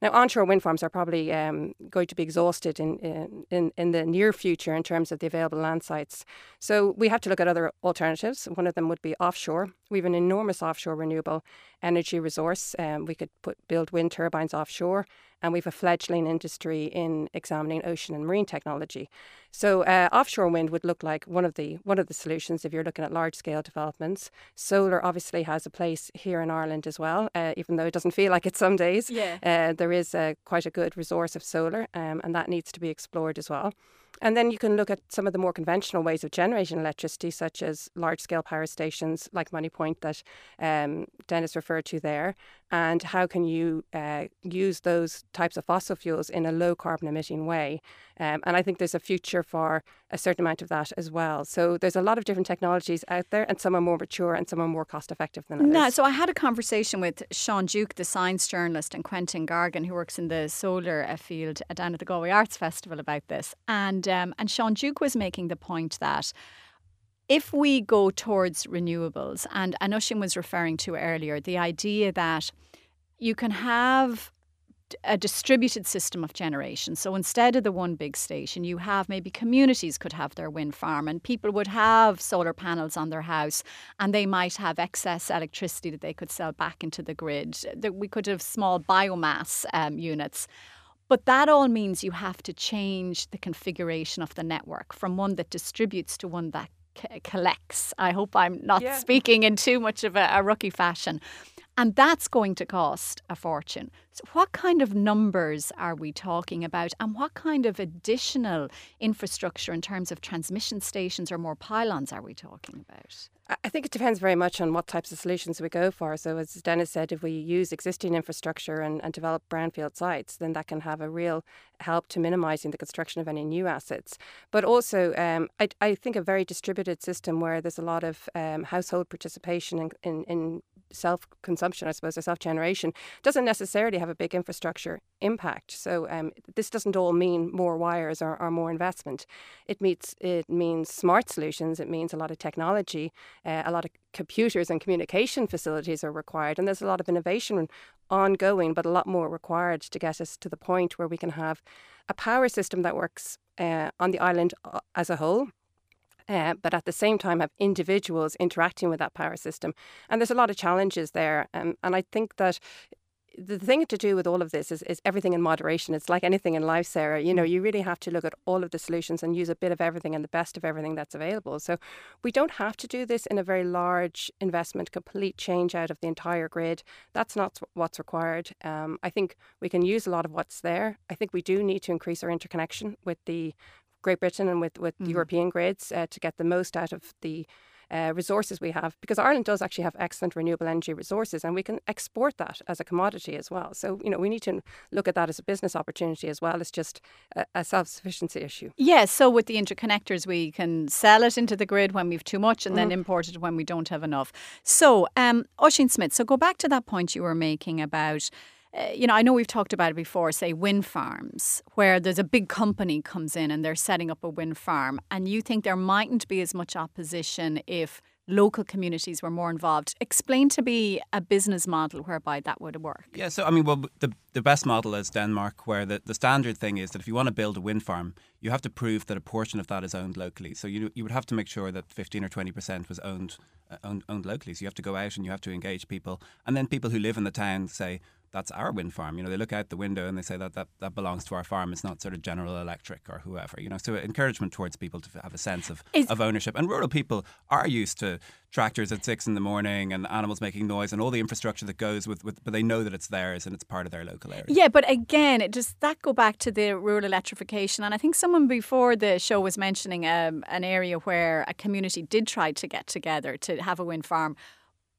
Now, 0.00 0.10
onshore 0.12 0.44
wind 0.44 0.62
farms 0.62 0.82
are 0.82 0.88
probably 0.88 1.32
um, 1.32 1.74
going 1.90 2.06
to 2.06 2.14
be 2.14 2.22
exhausted 2.22 2.80
in, 2.80 3.44
in, 3.50 3.72
in 3.76 3.90
the 3.90 4.04
near 4.06 4.32
future 4.32 4.74
in 4.74 4.82
terms 4.82 5.12
of 5.12 5.18
the 5.18 5.26
available 5.26 5.58
land 5.58 5.82
sites. 5.82 6.24
So 6.58 6.94
we 6.96 7.08
have 7.08 7.20
to 7.22 7.30
look 7.30 7.40
at 7.40 7.48
other 7.48 7.72
alternatives. 7.84 8.46
One 8.46 8.66
of 8.66 8.74
them 8.74 8.88
would 8.88 9.02
be 9.02 9.14
offshore. 9.16 9.70
We 9.90 9.98
have 9.98 10.06
an 10.06 10.14
enormous 10.14 10.62
offshore 10.62 10.96
renewable 10.96 11.44
energy 11.82 12.18
resource. 12.18 12.74
Um, 12.78 13.04
we 13.04 13.14
could 13.14 13.30
put 13.42 13.58
build 13.68 13.90
wind 13.90 14.12
turbines 14.12 14.54
offshore 14.54 15.06
and 15.42 15.52
we've 15.52 15.66
a 15.66 15.70
fledgling 15.70 16.26
industry 16.26 16.84
in 16.84 17.28
examining 17.34 17.84
ocean 17.84 18.14
and 18.14 18.26
marine 18.26 18.46
technology. 18.46 19.08
So 19.50 19.82
uh, 19.82 20.08
offshore 20.12 20.48
wind 20.48 20.70
would 20.70 20.84
look 20.84 21.02
like 21.02 21.24
one 21.24 21.44
of 21.44 21.54
the 21.54 21.74
one 21.84 21.98
of 21.98 22.06
the 22.06 22.14
solutions 22.14 22.64
if 22.64 22.72
you're 22.72 22.84
looking 22.84 23.04
at 23.04 23.12
large 23.12 23.34
scale 23.34 23.60
developments. 23.60 24.30
Solar 24.54 25.04
obviously 25.04 25.42
has 25.42 25.66
a 25.66 25.70
place 25.70 26.10
here 26.14 26.40
in 26.40 26.50
Ireland 26.50 26.86
as 26.86 26.98
well, 26.98 27.28
uh, 27.34 27.52
even 27.56 27.76
though 27.76 27.86
it 27.86 27.92
doesn't 27.92 28.12
feel 28.12 28.30
like 28.30 28.46
it 28.46 28.56
some 28.56 28.76
days. 28.76 29.10
Yeah. 29.10 29.38
Uh, 29.42 29.72
there 29.74 29.92
is 29.92 30.14
uh, 30.14 30.34
quite 30.44 30.64
a 30.64 30.70
good 30.70 30.96
resource 30.96 31.36
of 31.36 31.42
solar, 31.42 31.86
um, 31.92 32.20
and 32.24 32.34
that 32.34 32.48
needs 32.48 32.72
to 32.72 32.80
be 32.80 32.88
explored 32.88 33.38
as 33.38 33.50
well. 33.50 33.74
And 34.20 34.36
then 34.36 34.50
you 34.50 34.58
can 34.58 34.76
look 34.76 34.90
at 34.90 35.00
some 35.08 35.26
of 35.26 35.32
the 35.32 35.38
more 35.38 35.52
conventional 35.52 36.02
ways 36.02 36.22
of 36.22 36.30
generating 36.30 36.78
electricity, 36.78 37.30
such 37.30 37.62
as 37.62 37.88
large 37.96 38.20
scale 38.20 38.42
power 38.42 38.66
stations 38.66 39.28
like 39.32 39.50
Moneypoint 39.50 40.00
that 40.00 40.22
um, 40.58 41.06
Denis 41.26 41.56
referred 41.56 41.86
to 41.86 41.98
there. 41.98 42.36
And 42.70 43.02
how 43.02 43.26
can 43.26 43.44
you 43.44 43.84
uh, 43.92 44.26
use 44.42 44.80
those 44.80 45.24
types 45.32 45.56
of 45.56 45.64
fossil 45.64 45.96
fuels 45.96 46.30
in 46.30 46.46
a 46.46 46.52
low 46.52 46.74
carbon 46.74 47.08
emitting 47.08 47.46
way? 47.46 47.80
Um, 48.20 48.40
and 48.44 48.56
I 48.56 48.62
think 48.62 48.78
there's 48.78 48.94
a 48.94 49.00
future 49.00 49.42
for 49.42 49.82
a 50.12 50.18
certain 50.18 50.44
amount 50.44 50.62
of 50.62 50.68
that 50.68 50.92
as 50.96 51.10
well. 51.10 51.44
So 51.44 51.78
there's 51.78 51.96
a 51.96 52.02
lot 52.02 52.18
of 52.18 52.24
different 52.24 52.46
technologies 52.46 53.04
out 53.08 53.30
there, 53.30 53.44
and 53.48 53.60
some 53.60 53.74
are 53.74 53.80
more 53.80 53.98
mature 53.98 54.34
and 54.34 54.48
some 54.48 54.60
are 54.60 54.68
more 54.68 54.84
cost 54.84 55.10
effective 55.10 55.44
than 55.48 55.60
others. 55.60 55.72
No, 55.72 55.90
so 55.90 56.04
I 56.04 56.10
had 56.10 56.28
a 56.28 56.34
conversation 56.34 57.00
with 57.00 57.22
Sean 57.30 57.66
Duke, 57.66 57.94
the 57.94 58.04
science 58.04 58.46
journalist, 58.46 58.94
and 58.94 59.02
Quentin 59.02 59.46
Gargan, 59.46 59.86
who 59.86 59.94
works 59.94 60.18
in 60.18 60.28
the 60.28 60.48
solar 60.48 61.06
uh, 61.08 61.16
field 61.16 61.62
down 61.74 61.94
at 61.94 61.98
the 61.98 62.04
Galway 62.04 62.30
Arts 62.30 62.56
Festival, 62.56 63.00
about 63.00 63.26
this. 63.28 63.54
And 63.66 64.06
um, 64.06 64.34
and 64.38 64.50
Sean 64.50 64.74
Duke 64.74 65.00
was 65.00 65.16
making 65.16 65.48
the 65.48 65.56
point 65.56 65.98
that 66.00 66.32
if 67.28 67.52
we 67.52 67.80
go 67.80 68.10
towards 68.10 68.66
renewables, 68.66 69.46
and, 69.52 69.74
Ossian 69.80 70.20
was 70.20 70.36
referring 70.36 70.76
to 70.78 70.96
earlier, 70.96 71.40
the 71.40 71.56
idea 71.56 72.12
that 72.12 72.50
you 73.18 73.34
can 73.34 73.50
have 73.50 74.32
a 75.04 75.16
distributed 75.16 75.86
system 75.86 76.24
of 76.24 76.32
generation. 76.32 76.96
So 76.96 77.14
instead 77.14 77.56
of 77.56 77.64
the 77.64 77.72
one 77.72 77.94
big 77.94 78.16
station, 78.16 78.64
you 78.64 78.78
have 78.78 79.08
maybe 79.08 79.30
communities 79.30 79.98
could 79.98 80.12
have 80.12 80.34
their 80.34 80.50
wind 80.50 80.74
farm 80.74 81.08
and 81.08 81.22
people 81.22 81.50
would 81.52 81.66
have 81.66 82.20
solar 82.20 82.52
panels 82.52 82.96
on 82.96 83.10
their 83.10 83.22
house 83.22 83.62
and 83.98 84.14
they 84.14 84.26
might 84.26 84.56
have 84.56 84.78
excess 84.78 85.30
electricity 85.30 85.90
that 85.90 86.00
they 86.00 86.14
could 86.14 86.30
sell 86.30 86.52
back 86.52 86.82
into 86.82 87.02
the 87.02 87.14
grid. 87.14 87.58
We 87.92 88.08
could 88.08 88.26
have 88.26 88.42
small 88.42 88.80
biomass 88.80 89.64
um, 89.72 89.98
units. 89.98 90.46
But 91.08 91.26
that 91.26 91.48
all 91.48 91.68
means 91.68 92.02
you 92.02 92.12
have 92.12 92.42
to 92.44 92.52
change 92.52 93.30
the 93.30 93.38
configuration 93.38 94.22
of 94.22 94.34
the 94.34 94.42
network 94.42 94.94
from 94.94 95.16
one 95.16 95.34
that 95.34 95.50
distributes 95.50 96.16
to 96.18 96.28
one 96.28 96.52
that 96.52 96.70
c- 96.96 97.20
collects. 97.20 97.92
I 97.98 98.12
hope 98.12 98.34
I'm 98.34 98.60
not 98.64 98.82
yeah. 98.82 98.96
speaking 98.96 99.42
in 99.42 99.56
too 99.56 99.78
much 99.78 100.04
of 100.04 100.16
a, 100.16 100.28
a 100.32 100.42
rookie 100.42 100.70
fashion. 100.70 101.20
And 101.76 101.94
that's 101.94 102.28
going 102.28 102.54
to 102.56 102.66
cost 102.66 103.22
a 103.30 103.36
fortune. 103.36 103.90
So, 104.12 104.24
what 104.32 104.52
kind 104.52 104.82
of 104.82 104.94
numbers 104.94 105.72
are 105.78 105.94
we 105.94 106.12
talking 106.12 106.64
about? 106.64 106.92
And 107.00 107.14
what 107.14 107.32
kind 107.32 107.64
of 107.64 107.80
additional 107.80 108.68
infrastructure 109.00 109.72
in 109.72 109.80
terms 109.80 110.12
of 110.12 110.20
transmission 110.20 110.80
stations 110.80 111.32
or 111.32 111.38
more 111.38 111.56
pylons 111.56 112.12
are 112.12 112.20
we 112.20 112.34
talking 112.34 112.84
about? 112.86 113.28
I 113.64 113.68
think 113.68 113.86
it 113.86 113.92
depends 113.92 114.18
very 114.18 114.34
much 114.34 114.60
on 114.60 114.72
what 114.72 114.86
types 114.86 115.12
of 115.12 115.18
solutions 115.18 115.60
we 115.60 115.68
go 115.68 115.90
for. 115.90 116.16
So, 116.16 116.38
as 116.38 116.52
Denis 116.54 116.90
said, 116.90 117.10
if 117.10 117.22
we 117.22 117.32
use 117.32 117.72
existing 117.72 118.14
infrastructure 118.14 118.80
and, 118.80 119.02
and 119.02 119.12
develop 119.12 119.42
brownfield 119.48 119.96
sites, 119.96 120.36
then 120.36 120.52
that 120.52 120.66
can 120.66 120.80
have 120.82 121.00
a 121.00 121.10
real 121.10 121.44
help 121.80 122.06
to 122.08 122.20
minimising 122.20 122.70
the 122.70 122.78
construction 122.78 123.20
of 123.20 123.28
any 123.28 123.44
new 123.44 123.66
assets. 123.66 124.18
But 124.50 124.64
also, 124.64 125.14
um, 125.16 125.48
I, 125.58 125.68
I, 125.80 125.94
think 125.94 126.16
a 126.16 126.22
very 126.22 126.44
distributed 126.44 127.02
system 127.02 127.40
where 127.40 127.60
there's 127.60 127.78
a 127.78 127.82
lot 127.82 128.04
of 128.04 128.28
um, 128.34 128.64
household 128.64 129.08
participation 129.08 129.78
in, 129.78 129.90
in, 130.02 130.24
in 130.24 130.62
self 130.92 131.26
consumption, 131.42 131.88
I 131.88 131.92
suppose, 131.92 132.16
or 132.18 132.22
self 132.22 132.38
generation, 132.38 132.92
doesn't 133.22 133.44
necessarily 133.44 133.98
have 133.98 134.08
a 134.08 134.14
big 134.14 134.34
infrastructure 134.34 135.00
impact. 135.20 135.70
So 135.70 136.08
um, 136.10 136.32
this 136.54 136.70
doesn't 136.70 136.96
all 136.96 137.12
mean 137.12 137.50
more 137.52 137.76
wires 137.76 138.22
or, 138.22 138.40
or, 138.40 138.50
more 138.50 138.70
investment. 138.70 139.26
It 139.66 139.80
means 139.80 140.14
it 140.20 140.48
means 140.48 140.92
smart 140.92 141.28
solutions. 141.28 141.80
It 141.80 141.88
means 141.88 142.12
a 142.12 142.16
lot 142.16 142.30
of 142.30 142.38
technology, 142.38 143.12
uh, 143.44 143.62
a 143.64 143.70
lot 143.70 143.84
of 143.84 143.90
computers 144.12 144.70
and 144.70 144.80
communication 144.80 145.46
facilities 145.46 146.04
are 146.04 146.12
required, 146.12 146.58
and 146.58 146.68
there's 146.68 146.82
a 146.82 146.86
lot 146.86 147.00
of 147.00 147.08
innovation 147.08 147.68
ongoing, 148.10 148.74
but 148.74 148.86
a 148.86 148.90
lot 148.90 149.06
more 149.06 149.28
required 149.28 149.80
to 149.80 149.98
get 149.98 150.20
us 150.20 150.36
to 150.36 150.48
the 150.48 150.56
point 150.56 150.98
where 150.98 151.08
we 151.08 151.16
can 151.16 151.30
have 151.30 151.62
a 152.08 152.14
power 152.14 152.48
system 152.48 152.82
that 152.82 152.94
works 152.94 153.38
uh, 153.58 153.90
on 153.98 154.10
the 154.10 154.18
island 154.18 154.54
uh, 154.64 154.80
as 154.94 155.08
a 155.08 155.16
whole 155.16 155.48
uh, 156.32 156.54
but 156.62 156.74
at 156.74 156.84
the 156.84 156.92
same 156.92 157.18
time 157.18 157.40
have 157.40 157.50
individuals 157.58 158.36
interacting 158.36 158.88
with 158.88 158.98
that 158.98 159.14
power 159.14 159.36
system. 159.36 159.74
And 160.08 160.20
there's 160.20 160.30
a 160.30 160.34
lot 160.34 160.50
of 160.50 160.56
challenges 160.56 161.10
there. 161.10 161.48
Um, 161.52 161.74
and 161.82 161.94
I 161.94 162.02
think 162.12 162.36
that 162.36 162.58
the 163.38 163.58
thing 163.58 163.86
to 163.86 163.96
do 163.96 164.14
with 164.14 164.26
all 164.26 164.42
of 164.42 164.50
this 164.50 164.70
is, 164.70 164.82
is 164.82 165.00
everything 165.04 165.32
in 165.32 165.40
moderation. 165.40 165.94
It's 165.94 166.08
like 166.08 166.24
anything 166.24 166.54
in 166.54 166.62
life, 166.62 166.86
Sarah. 166.86 167.20
You 167.20 167.34
know, 167.34 167.44
mm. 167.44 167.50
you 167.50 167.62
really 167.62 167.80
have 167.80 168.00
to 168.00 168.10
look 168.10 168.24
at 168.24 168.34
all 168.44 168.62
of 168.62 168.70
the 168.70 168.78
solutions 168.78 169.22
and 169.22 169.34
use 169.34 169.48
a 169.48 169.56
bit 169.56 169.72
of 169.72 169.80
everything 169.80 170.14
and 170.14 170.22
the 170.22 170.28
best 170.28 170.56
of 170.56 170.64
everything 170.64 170.94
that's 170.94 171.14
available. 171.14 171.58
So 171.58 171.78
we 172.22 172.30
don't 172.30 172.52
have 172.52 172.76
to 172.78 172.86
do 172.86 173.06
this 173.06 173.26
in 173.26 173.38
a 173.38 173.42
very 173.42 173.64
large 173.64 174.30
investment, 174.40 174.92
complete 174.92 175.36
change 175.36 175.74
out 175.74 175.90
of 175.90 175.98
the 176.00 176.08
entire 176.08 176.48
grid. 176.48 176.82
That's 177.12 177.36
not 177.36 177.58
what's 177.74 177.98
required. 177.98 178.50
Um, 178.62 178.98
I 179.02 179.10
think 179.10 179.36
we 179.60 179.68
can 179.68 179.82
use 179.82 180.06
a 180.06 180.10
lot 180.10 180.24
of 180.24 180.32
what's 180.32 180.60
there. 180.60 180.98
I 181.08 181.14
think 181.14 181.32
we 181.32 181.42
do 181.42 181.62
need 181.62 181.80
to 181.84 181.92
increase 181.92 182.22
our 182.22 182.30
interconnection 182.30 182.96
with 183.04 183.18
the 183.26 183.54
Great 184.02 184.20
Britain 184.20 184.48
and 184.48 184.60
with, 184.60 184.78
with 184.78 184.98
mm. 184.98 185.08
European 185.08 185.48
grids 185.48 185.92
uh, 185.92 186.06
to 186.10 186.20
get 186.20 186.36
the 186.36 186.44
most 186.44 186.76
out 186.76 186.92
of 186.92 187.14
the 187.20 187.46
uh, 187.92 188.12
resources 188.14 188.60
we 188.60 188.70
have 188.70 188.96
because 189.00 189.18
Ireland 189.18 189.44
does 189.44 189.60
actually 189.60 189.84
have 189.84 189.94
excellent 189.98 190.34
renewable 190.34 190.66
energy 190.66 190.94
resources 190.94 191.44
and 191.44 191.54
we 191.54 191.62
can 191.62 191.78
export 191.86 192.38
that 192.38 192.62
as 192.66 192.80
a 192.80 192.84
commodity 192.84 193.36
as 193.36 193.50
well. 193.50 193.74
So, 193.74 194.00
you 194.02 194.10
know, 194.10 194.18
we 194.18 194.30
need 194.30 194.42
to 194.42 194.62
look 194.90 195.06
at 195.06 195.14
that 195.14 195.28
as 195.28 195.38
a 195.38 195.42
business 195.42 195.76
opportunity 195.76 196.28
as 196.28 196.40
well 196.40 196.60
as 196.60 196.70
just 196.70 197.02
a, 197.36 197.44
a 197.54 197.64
self 197.64 197.88
sufficiency 197.88 198.40
issue. 198.40 198.70
Yes. 198.76 198.92
Yeah, 198.92 199.04
so 199.04 199.30
with 199.30 199.46
the 199.46 199.56
interconnectors, 199.56 200.26
we 200.26 200.52
can 200.52 200.88
sell 200.88 201.22
it 201.22 201.36
into 201.36 201.54
the 201.54 201.66
grid 201.66 201.92
when 201.92 202.08
we've 202.08 202.24
too 202.24 202.38
much 202.38 202.64
and 202.64 202.72
mm. 202.72 202.76
then 202.76 202.88
mm-hmm. 202.88 203.00
import 203.00 203.28
it 203.28 203.38
when 203.38 203.56
we 203.56 203.64
don't 203.64 203.88
have 203.90 204.02
enough. 204.02 204.32
So, 204.62 205.06
um, 205.16 205.44
Ossian 205.58 205.90
Smyth, 205.90 206.14
so 206.14 206.24
go 206.24 206.36
back 206.36 206.56
to 206.58 206.68
that 206.68 206.86
point 206.86 207.14
you 207.14 207.22
were 207.22 207.34
making 207.34 207.80
about 207.80 208.30
uh, 208.74 208.88
you 208.94 209.06
know, 209.06 209.14
I 209.14 209.22
know 209.22 209.34
we've 209.34 209.46
talked 209.46 209.72
about 209.72 209.90
it 209.90 209.94
before, 209.94 210.32
say 210.32 210.52
wind 210.52 210.86
farms, 210.86 211.62
where 211.74 212.00
there's 212.00 212.18
a 212.18 212.24
big 212.24 212.48
company 212.48 213.02
comes 213.02 213.36
in 213.36 213.50
and 213.50 213.62
they're 213.64 213.74
setting 213.74 214.10
up 214.10 214.24
a 214.24 214.30
wind 214.30 214.56
farm, 214.56 214.98
and 215.10 215.28
you 215.28 215.42
think 215.42 215.64
there 215.64 215.76
mightn't 215.76 216.26
be 216.26 216.40
as 216.40 216.54
much 216.54 216.74
opposition 216.74 217.60
if 217.66 218.00
local 218.28 218.64
communities 218.64 219.22
were 219.22 219.30
more 219.30 219.50
involved. 219.50 219.94
Explain 220.00 220.48
to 220.50 220.62
me 220.62 221.00
a 221.12 221.20
business 221.20 221.66
model 221.66 222.02
whereby 222.02 222.40
that 222.40 222.60
would 222.60 222.76
work. 222.76 223.04
Yeah, 223.14 223.28
so 223.28 223.44
I 223.44 223.50
mean, 223.50 223.64
well, 223.64 223.84
the, 223.98 224.12
the 224.32 224.40
best 224.42 224.64
model 224.64 224.94
is 224.94 225.10
Denmark, 225.10 225.66
where 225.66 225.84
the, 225.84 226.00
the 226.04 226.14
standard 226.14 226.56
thing 226.56 226.78
is 226.78 226.92
that 226.92 227.02
if 227.02 227.08
you 227.08 227.14
want 227.14 227.26
to 227.26 227.34
build 227.34 227.56
a 227.56 227.60
wind 227.60 227.82
farm, 227.82 228.14
you 228.40 228.50
have 228.50 228.62
to 228.62 228.70
prove 228.70 229.06
that 229.06 229.16
a 229.16 229.20
portion 229.20 229.60
of 229.60 229.66
that 229.66 229.84
is 229.84 229.94
owned 229.94 230.16
locally. 230.16 230.54
So 230.54 230.66
you, 230.66 230.90
you 230.94 231.02
would 231.02 231.12
have 231.12 231.26
to 231.26 231.34
make 231.34 231.48
sure 231.48 231.72
that 231.72 231.90
15 231.90 232.24
or 232.24 232.28
20% 232.28 232.88
was 232.88 232.98
owned, 233.00 233.36
uh, 233.70 233.76
owned, 233.84 234.04
owned 234.08 234.24
locally. 234.24 234.54
So 234.54 234.62
you 234.62 234.66
have 234.66 234.74
to 234.74 234.82
go 234.82 234.96
out 234.96 235.16
and 235.16 235.24
you 235.24 235.30
have 235.30 235.40
to 235.42 235.52
engage 235.52 235.88
people. 235.88 236.20
And 236.46 236.56
then 236.56 236.66
people 236.66 236.90
who 236.90 236.98
live 236.98 237.16
in 237.16 237.24
the 237.24 237.30
town 237.30 237.68
say, 237.68 238.00
that's 238.32 238.50
our 238.50 238.72
wind 238.72 238.94
farm. 238.94 239.18
You 239.18 239.24
know, 239.24 239.30
they 239.30 239.36
look 239.36 239.52
out 239.52 239.68
the 239.68 239.76
window 239.76 240.08
and 240.08 240.16
they 240.16 240.22
say 240.22 240.36
that 240.36 240.54
that, 240.54 240.68
that 240.80 240.94
belongs 240.94 241.24
to 241.24 241.34
our 241.34 241.44
farm. 241.44 241.72
It's 241.72 241.84
not 241.84 242.00
sort 242.00 242.14
of 242.14 242.22
General 242.22 242.60
Electric 242.60 243.02
or 243.08 243.20
whoever. 243.20 243.60
You 243.60 243.68
know, 243.68 243.78
so 243.78 243.94
encouragement 243.94 244.52
towards 244.52 244.76
people 244.76 245.00
to 245.00 245.08
have 245.22 245.34
a 245.34 245.38
sense 245.38 245.70
of, 245.70 245.84
Is, 245.92 246.06
of 246.08 246.20
ownership. 246.20 246.56
And 246.56 246.68
rural 246.68 246.88
people 246.88 247.24
are 247.50 247.68
used 247.68 247.98
to 247.98 248.18
tractors 248.50 248.92
at 248.92 249.04
six 249.04 249.26
in 249.26 249.34
the 249.34 249.40
morning 249.40 249.92
and 249.92 250.06
animals 250.08 250.40
making 250.40 250.66
noise 250.66 250.92
and 250.92 251.00
all 251.00 251.10
the 251.10 251.20
infrastructure 251.20 251.64
that 251.66 251.76
goes 251.78 252.06
with, 252.06 252.24
with 252.24 252.42
but 252.44 252.52
they 252.52 252.62
know 252.62 252.82
that 252.82 252.92
it's 252.94 253.08
theirs 253.08 253.46
and 253.46 253.54
it's 253.54 253.64
part 253.64 253.86
of 253.86 253.92
their 253.92 254.04
local 254.04 254.32
area. 254.32 254.44
Yeah, 254.48 254.68
but 254.68 254.88
again, 254.90 255.40
it 255.40 255.50
does 255.50 255.74
that 255.80 256.00
go 256.02 256.12
back 256.12 256.38
to 256.38 256.50
the 256.50 256.72
rural 256.72 257.04
electrification? 257.04 257.84
And 257.84 257.94
I 257.94 257.98
think 257.98 258.14
someone 258.14 258.48
before 258.48 258.96
the 258.96 259.18
show 259.18 259.40
was 259.40 259.58
mentioning 259.58 260.06
um, 260.06 260.44
an 260.48 260.64
area 260.64 260.98
where 260.98 261.44
a 261.48 261.54
community 261.54 262.02
did 262.02 262.26
try 262.26 262.52
to 262.52 262.66
get 262.66 262.86
together 262.86 263.36
to 263.38 263.62
have 263.62 263.80
a 263.80 263.84
wind 263.84 264.06
farm, 264.06 264.36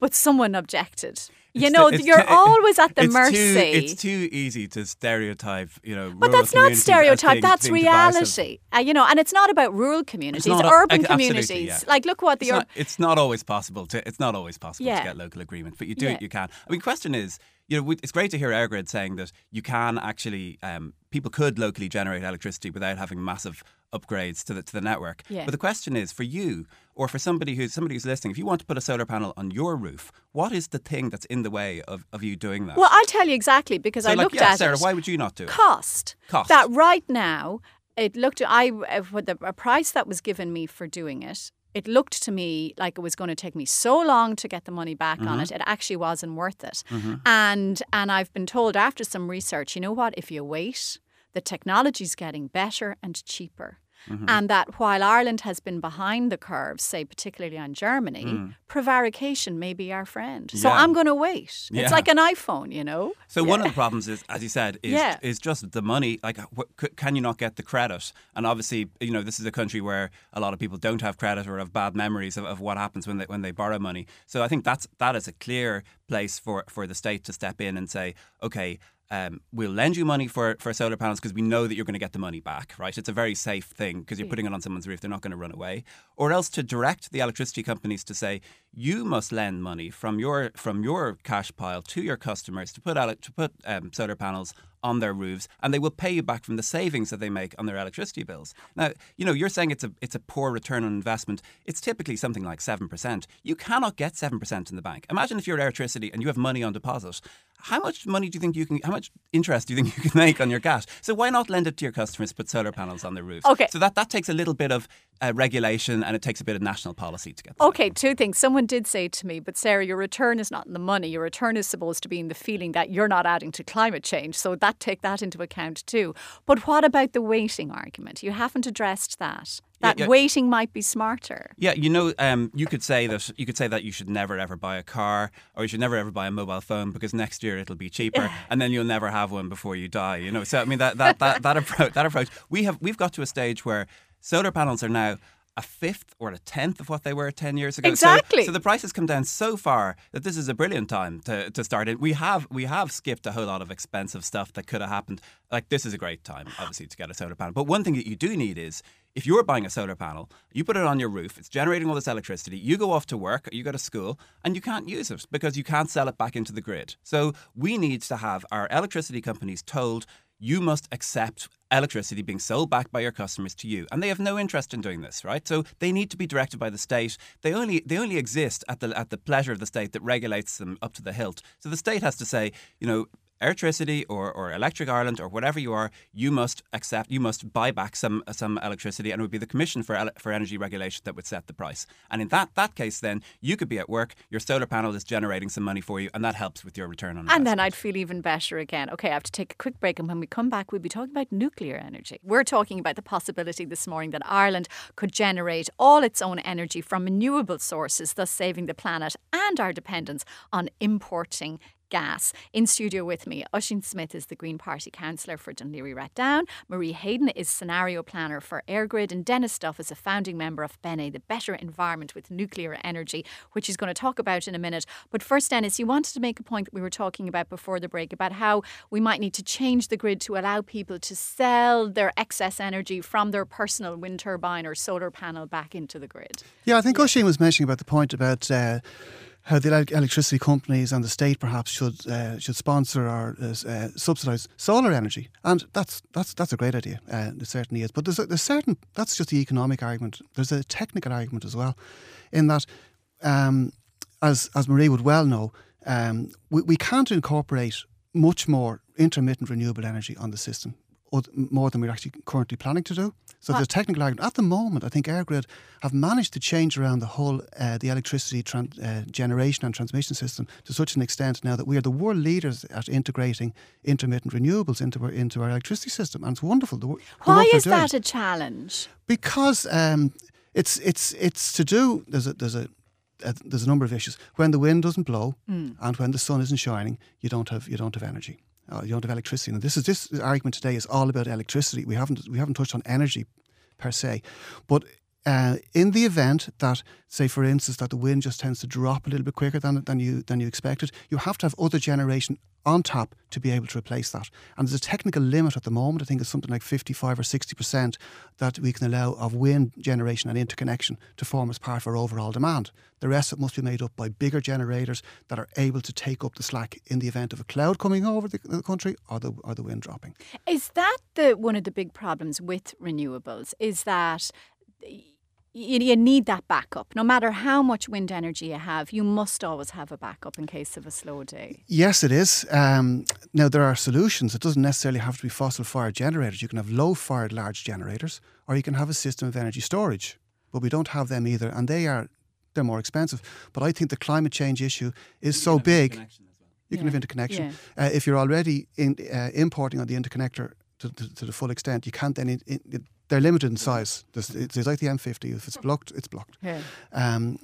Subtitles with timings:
[0.03, 1.17] but someone objected.
[1.53, 3.53] You know, you're always at the it's mercy.
[3.53, 6.11] Too, it's too easy to stereotype, you know.
[6.13, 7.41] But that's not stereotype.
[7.41, 8.59] That's reality.
[8.75, 11.67] Uh, you know, and it's not about rural communities, urban communities.
[11.67, 11.79] Yeah.
[11.87, 12.47] Like, look what the.
[12.47, 14.05] It's, ur- not, it's not always possible to.
[14.05, 14.99] It's not always possible yeah.
[14.99, 16.15] to get local agreement, but you do yeah.
[16.15, 16.21] it.
[16.21, 16.49] You can.
[16.67, 17.39] I mean, question is,
[17.69, 21.57] you know, it's great to hear EirGrid saying that you can actually, um, people could
[21.57, 25.23] locally generate electricity without having massive upgrades to the to the network.
[25.29, 25.45] Yeah.
[25.45, 28.45] But the question is, for you or for somebody who's somebody who's listening, if you
[28.45, 31.43] want to put a solar panel on your roof, what is the thing that's in
[31.43, 32.77] the way of, of you doing that?
[32.77, 34.81] Well, I'll tell you exactly because so I like, looked yeah, at Sarah, it.
[34.81, 35.49] why would you not do it?
[35.49, 36.15] Cost.
[36.27, 36.49] Cost.
[36.49, 37.59] That right now,
[37.95, 38.41] it looked.
[38.45, 42.31] I with the a price that was given me for doing it it looked to
[42.31, 45.19] me like it was going to take me so long to get the money back
[45.19, 45.27] mm-hmm.
[45.27, 45.51] on it.
[45.51, 46.83] It actually wasn't worth it.
[46.89, 47.15] Mm-hmm.
[47.25, 50.13] And and I've been told after some research, you know what?
[50.17, 50.99] If you wait,
[51.33, 53.79] the technology's getting better and cheaper.
[54.09, 54.25] Mm-hmm.
[54.27, 58.55] And that while Ireland has been behind the curve, say particularly on Germany, mm.
[58.67, 60.51] prevarication may be our friend.
[60.51, 60.81] So yeah.
[60.81, 61.69] I'm going to wait.
[61.71, 61.83] Yeah.
[61.83, 63.13] It's like an iPhone, you know.
[63.27, 63.49] So yeah.
[63.49, 66.19] one of the problems is, as you said, is is just the money.
[66.23, 66.37] Like,
[66.95, 68.13] can you not get the credit?
[68.35, 71.17] And obviously, you know, this is a country where a lot of people don't have
[71.17, 74.07] credit or have bad memories of, of what happens when they when they borrow money.
[74.25, 77.61] So I think that's that is a clear place for for the state to step
[77.61, 78.79] in and say, okay,
[79.13, 81.93] um, we'll lend you money for, for solar panels because we know that you're going
[81.93, 82.97] to get the money back, right?
[82.97, 85.01] It's a very safe thing because you're putting it on someone's roof.
[85.01, 85.83] They're not going to run away.
[86.17, 88.41] Or else to direct the electricity companies to say,
[88.73, 92.95] you must lend money from your from your cash pile to your customers to put
[92.95, 96.57] to put um, solar panels on their roofs, and they will pay you back from
[96.57, 98.53] the savings that they make on their electricity bills.
[98.75, 101.41] Now, you know, you're saying it's a it's a poor return on investment.
[101.65, 103.27] It's typically something like seven percent.
[103.43, 105.05] You cannot get seven percent in the bank.
[105.11, 107.21] Imagine if you're electricity and you have money on deposit.
[107.63, 108.79] How much money do you think you can?
[108.83, 110.83] How much interest do you think you can make on your cash?
[111.01, 112.33] So why not lend it to your customers?
[112.33, 113.45] Put solar panels on their roofs.
[113.45, 113.67] Okay.
[113.69, 114.87] So that that takes a little bit of
[115.23, 117.57] uh, regulation and it takes a bit of national policy to get.
[117.57, 117.67] there.
[117.67, 118.37] Okay, two things.
[118.37, 121.07] Someone did say to me, but Sarah, your return is not in the money.
[121.07, 124.03] Your return is supposed to be in the feeling that you're not adding to climate
[124.03, 124.35] change.
[124.35, 126.13] So that take that into account too.
[126.45, 128.23] But what about the waiting argument?
[128.23, 130.09] You haven't addressed that that yeah, yeah.
[130.09, 131.51] waiting might be smarter.
[131.57, 134.39] Yeah, you know, um, you could say that you could say that you should never
[134.39, 137.43] ever buy a car or you should never ever buy a mobile phone because next
[137.43, 140.17] year it'll be cheaper and then you'll never have one before you die.
[140.17, 142.97] You know, so I mean that that that that approach that approach we have we've
[142.97, 143.87] got to a stage where
[144.23, 145.17] solar panels are now
[145.55, 147.89] a fifth or a tenth of what they were 10 years ago.
[147.89, 148.41] Exactly.
[148.43, 151.51] So, so, the has come down so far that this is a brilliant time to,
[151.51, 151.99] to start it.
[151.99, 155.21] We have we have skipped a whole lot of expensive stuff that could have happened.
[155.51, 157.53] Like this is a great time, obviously, to get a solar panel.
[157.53, 158.81] But one thing that you do need is
[159.13, 161.93] if you're buying a solar panel, you put it on your roof, it's generating all
[161.93, 165.11] this electricity, you go off to work, you go to school, and you can't use
[165.11, 166.95] it because you can't sell it back into the grid.
[167.03, 170.07] So we need to have our electricity companies told
[170.39, 174.19] you must accept electricity being sold back by your customers to you and they have
[174.19, 175.47] no interest in doing this right?
[175.47, 177.17] So they need to be directed by the state.
[177.41, 180.57] They only they only exist at the at the pleasure of the state that regulates
[180.57, 181.41] them up to the hilt.
[181.59, 183.07] So the state has to say you know
[183.43, 187.71] electricity or, or Electric Ireland or whatever you are, you must accept, you must buy
[187.71, 191.15] back some some electricity, and it would be the Commission for for Energy Regulation that
[191.15, 191.85] would set the price.
[192.09, 195.03] And in that that case, then you could be at work, your solar panel is
[195.03, 197.29] generating some money for you, and that helps with your return on.
[197.29, 198.89] And then I'd feel even better again.
[198.89, 200.89] Okay, I have to take a quick break, and when we come back, we'll be
[200.89, 202.19] talking about nuclear energy.
[202.23, 206.81] We're talking about the possibility this morning that Ireland could generate all its own energy
[206.81, 211.59] from renewable sources, thus saving the planet and our dependence on importing
[211.93, 212.33] gas.
[212.53, 216.45] In studio with me, Ossian Smyth is the Green Party councillor for Dún Laoghaire-Rathdown.
[216.67, 220.81] Marie Hayden is scenario planner for EirGrid, and Denis Duff is a founding member of
[220.81, 224.57] BENE, the Better Environment with Nuclear Energy, which he's going to talk about in a
[224.57, 224.87] minute.
[225.11, 227.79] But first, Denis, you wanted to make a point that we were talking about before
[227.79, 231.15] the break about how we might need to change the grid to allow people to
[231.15, 236.07] sell their excess energy from their personal wind turbine or solar panel back into the
[236.07, 236.41] grid.
[236.65, 237.23] Yeah, I think yeah.
[237.23, 238.49] Was mentioning about the point about.
[238.49, 238.79] Uh,
[239.43, 243.89] how the electricity companies and the state perhaps should uh, should sponsor or uh, uh
[243.95, 246.99] subsidise solar energy, and that's that's that's a great idea.
[247.11, 247.91] Uh, it certainly is.
[247.91, 250.21] But there's a, there's certain that's just the economic argument.
[250.35, 251.77] There's a technical argument as well,
[252.31, 252.65] in that,
[253.21, 253.73] um,
[254.21, 255.51] as as Marie would well know,
[255.85, 257.75] um, we, we can't incorporate
[258.13, 260.75] much more intermittent renewable energy on the system
[261.35, 263.13] more than we're actually currently planning to do.
[263.39, 265.45] So the technical argument at the moment, I think EirGrid
[265.81, 270.15] have managed to change around the whole uh, the electricity tran- uh, generation and transmission
[270.15, 274.33] system to such an extent now that we are the world leaders at integrating intermittent
[274.33, 276.77] renewables into our into our electricity system, and it's wonderful.
[276.77, 278.87] The, the Why is that a challenge?
[279.07, 280.13] Because um,
[280.53, 282.05] it's it's it's to do.
[282.07, 282.69] There's a there's a
[283.45, 284.17] there's a number of issues.
[284.35, 285.75] When the wind doesn't blow mm.
[285.81, 288.37] and when the sun isn't shining, you don't have you don't have energy.
[288.69, 289.51] Uh, you have electricity.
[289.51, 291.85] And this is this argument today is all about electricity.
[291.85, 293.25] We haven't we haven't touched on energy
[293.77, 294.21] per se,
[294.67, 294.83] but
[295.25, 299.07] uh, in the event that, say, for instance, that the wind just tends to drop
[299.07, 301.79] a little bit quicker than than you than you expected, you have to have other
[301.79, 304.29] generation on top to be able to replace that.
[304.57, 306.01] And there's a technical limit at the moment.
[306.01, 307.97] I think it's something like 55 or 60 percent
[308.37, 311.97] that we can allow of wind generation and interconnection to form as part of our
[311.97, 312.71] overall demand.
[312.99, 315.91] The rest of it must be made up by bigger generators that are able to
[315.91, 318.95] take up the slack in the event of a cloud coming over the, the country
[319.09, 320.15] or the or the wind dropping.
[320.47, 323.53] Is that the one of the big problems with renewables?
[323.59, 324.31] Is that
[325.53, 326.95] you, you need that backup.
[326.95, 330.47] No matter how much wind energy you have, you must always have a backup in
[330.47, 331.63] case of a slow day.
[331.67, 332.45] Yes, it is.
[332.51, 334.33] Um, now, there are solutions.
[334.33, 336.41] It doesn't necessarily have to be fossil fired generators.
[336.41, 339.61] You can have low fired large generators, or you can have a system of energy
[339.61, 340.17] storage.
[340.51, 342.09] But we don't have them either, and they are
[342.53, 343.21] they're more expensive.
[343.53, 345.95] But I think the climate change issue is so big.
[345.95, 346.01] You
[346.69, 346.77] yeah.
[346.77, 347.53] can have interconnection.
[347.77, 347.85] Yeah.
[347.85, 351.51] Uh, if you're already in, uh, importing on the interconnector to, to, to, the full
[351.51, 354.05] extent, you can't then in, in, they're limited in size.
[354.13, 355.35] There's, it's like the M50.
[355.35, 356.37] If it's blocked, it's blocked.
[356.41, 356.61] Yeah.
[356.91, 357.39] Um,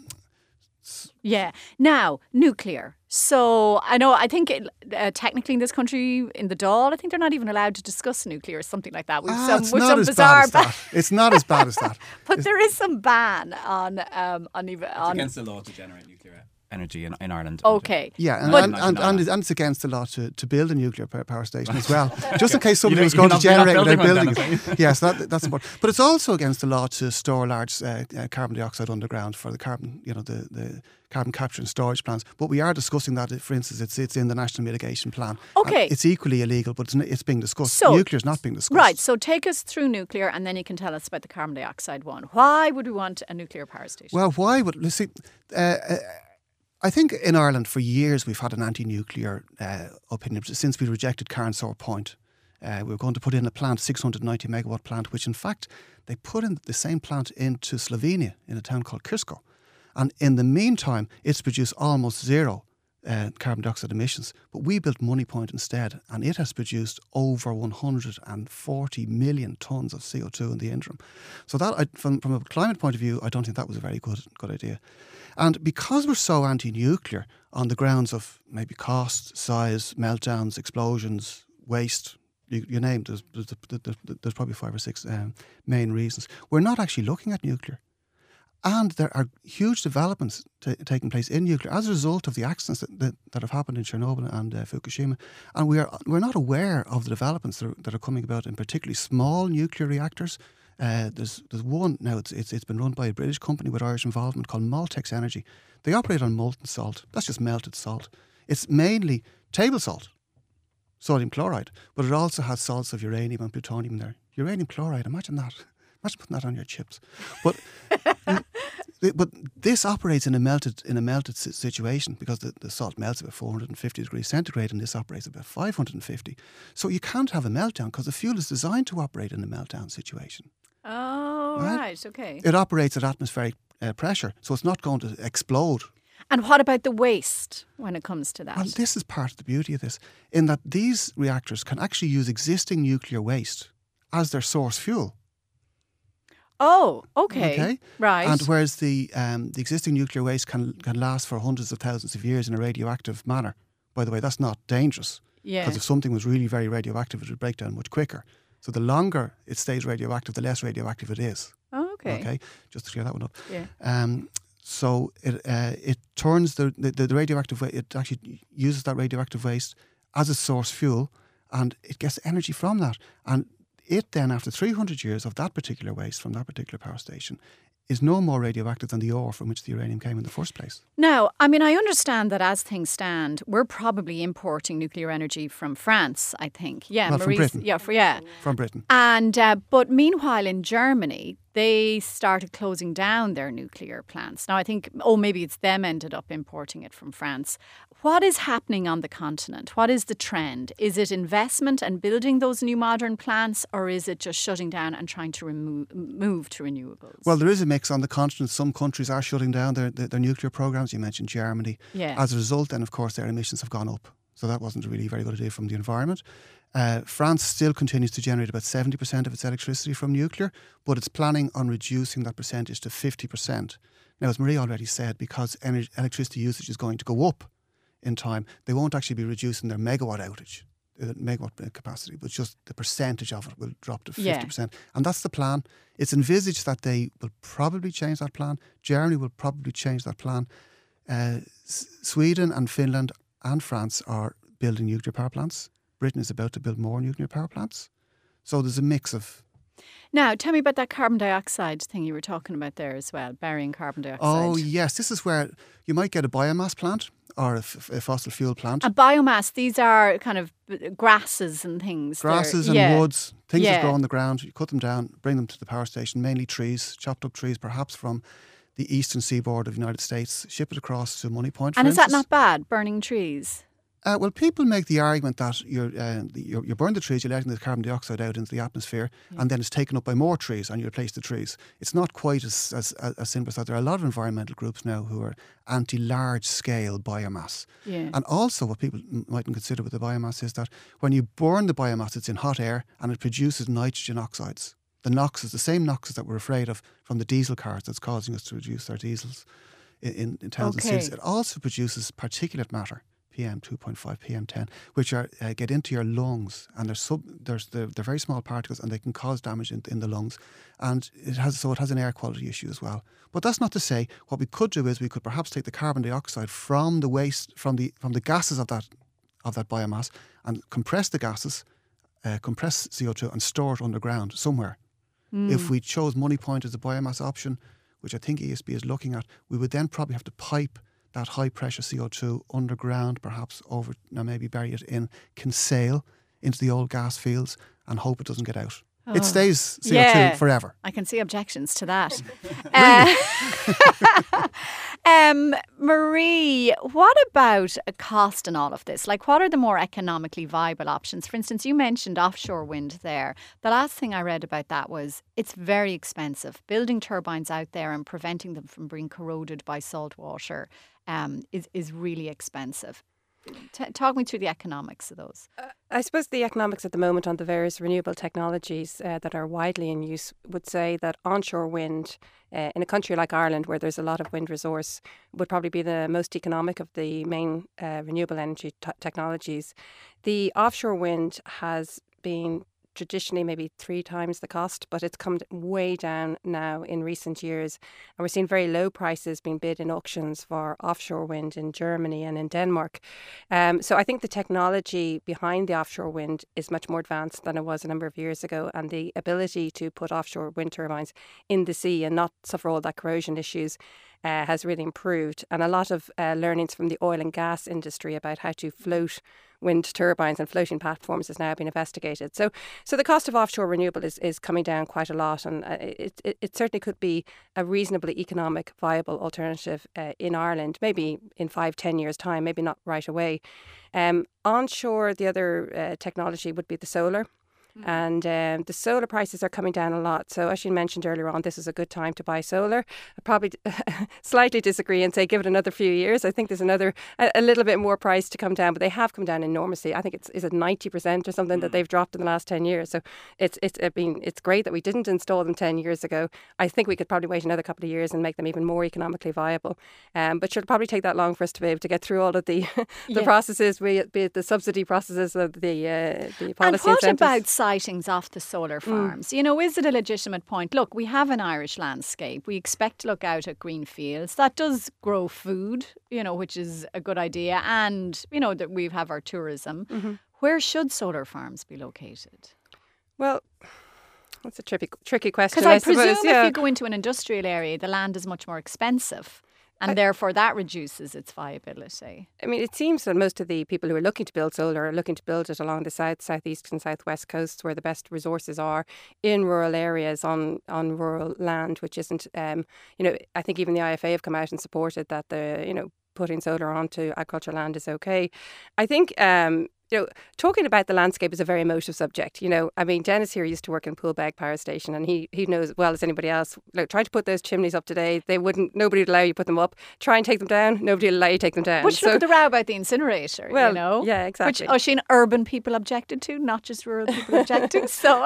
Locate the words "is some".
12.62-13.00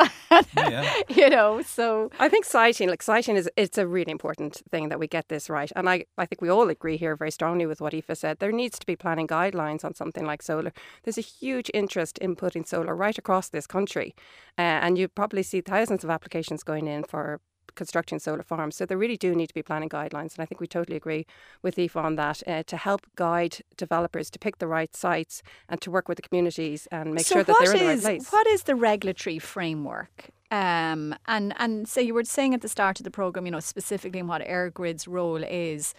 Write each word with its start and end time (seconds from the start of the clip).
yeah. 0.58 0.94
you 1.10 1.30
know, 1.30 1.62
so 1.62 2.12
I 2.20 2.30
think 2.30 2.46
siting, 2.46 2.90
like 2.90 3.02
siting, 3.02 3.36
is 3.36 3.50
it's 3.56 3.78
a 3.78 3.88
really 3.88 4.12
important 4.12 4.62
thing 4.70 4.90
that 4.90 5.00
we 5.00 5.08
get 5.08 5.30
this 5.30 5.50
right, 5.50 5.72
and 5.76 5.90
I 5.90 6.06
I 6.18 6.26
think 6.26 6.42
we 6.42 6.50
all 6.50 6.70
agree 6.70 6.98
here 6.98 7.16
very 7.16 7.32
strongly 7.32 7.66
with 7.66 7.82
what 7.82 7.94
Aoife 7.94 8.18
said. 8.18 8.40
There 8.40 8.52
needs 8.52 8.78
to 8.80 8.86
be 8.86 8.96
planning 8.96 9.28
guidelines 9.28 9.84
on 9.86 9.94
something 9.94 10.26
like 10.26 10.42
solar. 10.42 10.74
There's 11.04 11.18
a 11.18 11.22
huge 11.22 11.53
interest 11.74 12.18
in 12.20 12.36
putting 12.36 12.66
solar 12.66 12.96
right 12.96 13.18
across 13.18 13.50
this 13.50 13.68
country. 13.68 14.16
Uh, 14.58 14.62
and 14.62 14.98
you 14.98 15.08
probably 15.08 15.44
see 15.44 15.62
thousands 15.62 16.04
of 16.04 16.10
applications 16.10 16.64
going 16.64 16.88
in 16.88 17.04
for 17.04 17.40
constructing 17.76 18.20
solar 18.20 18.44
farms. 18.44 18.76
So 18.76 18.86
there 18.86 18.98
really 18.98 19.18
do 19.18 19.34
need 19.36 19.48
to 19.48 19.54
be 19.54 19.64
planning 19.64 19.90
guidelines. 19.90 20.36
And 20.36 20.40
I 20.40 20.46
think 20.46 20.62
we 20.62 20.68
totally 20.68 20.98
agree 20.98 21.26
with 21.62 21.78
Aoife 21.78 21.96
on 21.96 22.16
that 22.16 22.44
uh, 22.48 22.64
to 22.64 22.78
help 22.78 23.08
guide 23.16 23.58
developers 23.78 24.30
to 24.32 24.40
pick 24.40 24.60
the 24.60 24.68
right 24.68 24.96
sites 24.96 25.42
and 25.70 25.82
to 25.82 25.92
work 25.92 26.08
with 26.08 26.18
the 26.18 26.22
communities 26.22 26.88
and 26.92 27.14
make 27.14 27.26
so 27.26 27.36
sure 27.36 27.44
that 27.44 27.56
they're 27.60 27.74
in 27.74 27.86
the 27.86 27.92
is, 27.92 28.04
right 28.04 28.20
place. 28.20 28.32
What 28.32 28.48
is 28.48 28.64
the 28.64 28.76
regulatory 28.76 29.40
framework? 29.40 30.30
Um, 30.52 31.16
and 31.26 31.54
and 31.58 31.88
so 31.88 32.00
you 32.00 32.14
were 32.14 32.24
saying 32.24 32.54
at 32.54 32.62
the 32.62 32.70
start 32.70 33.00
of 33.00 33.06
the 33.06 33.12
program, 33.12 33.46
you 33.46 33.52
know, 33.52 33.60
specifically 33.60 34.20
in 34.20 34.28
what 34.28 34.44
EirGrid's 34.44 35.08
role 35.08 35.44
is. 35.44 35.96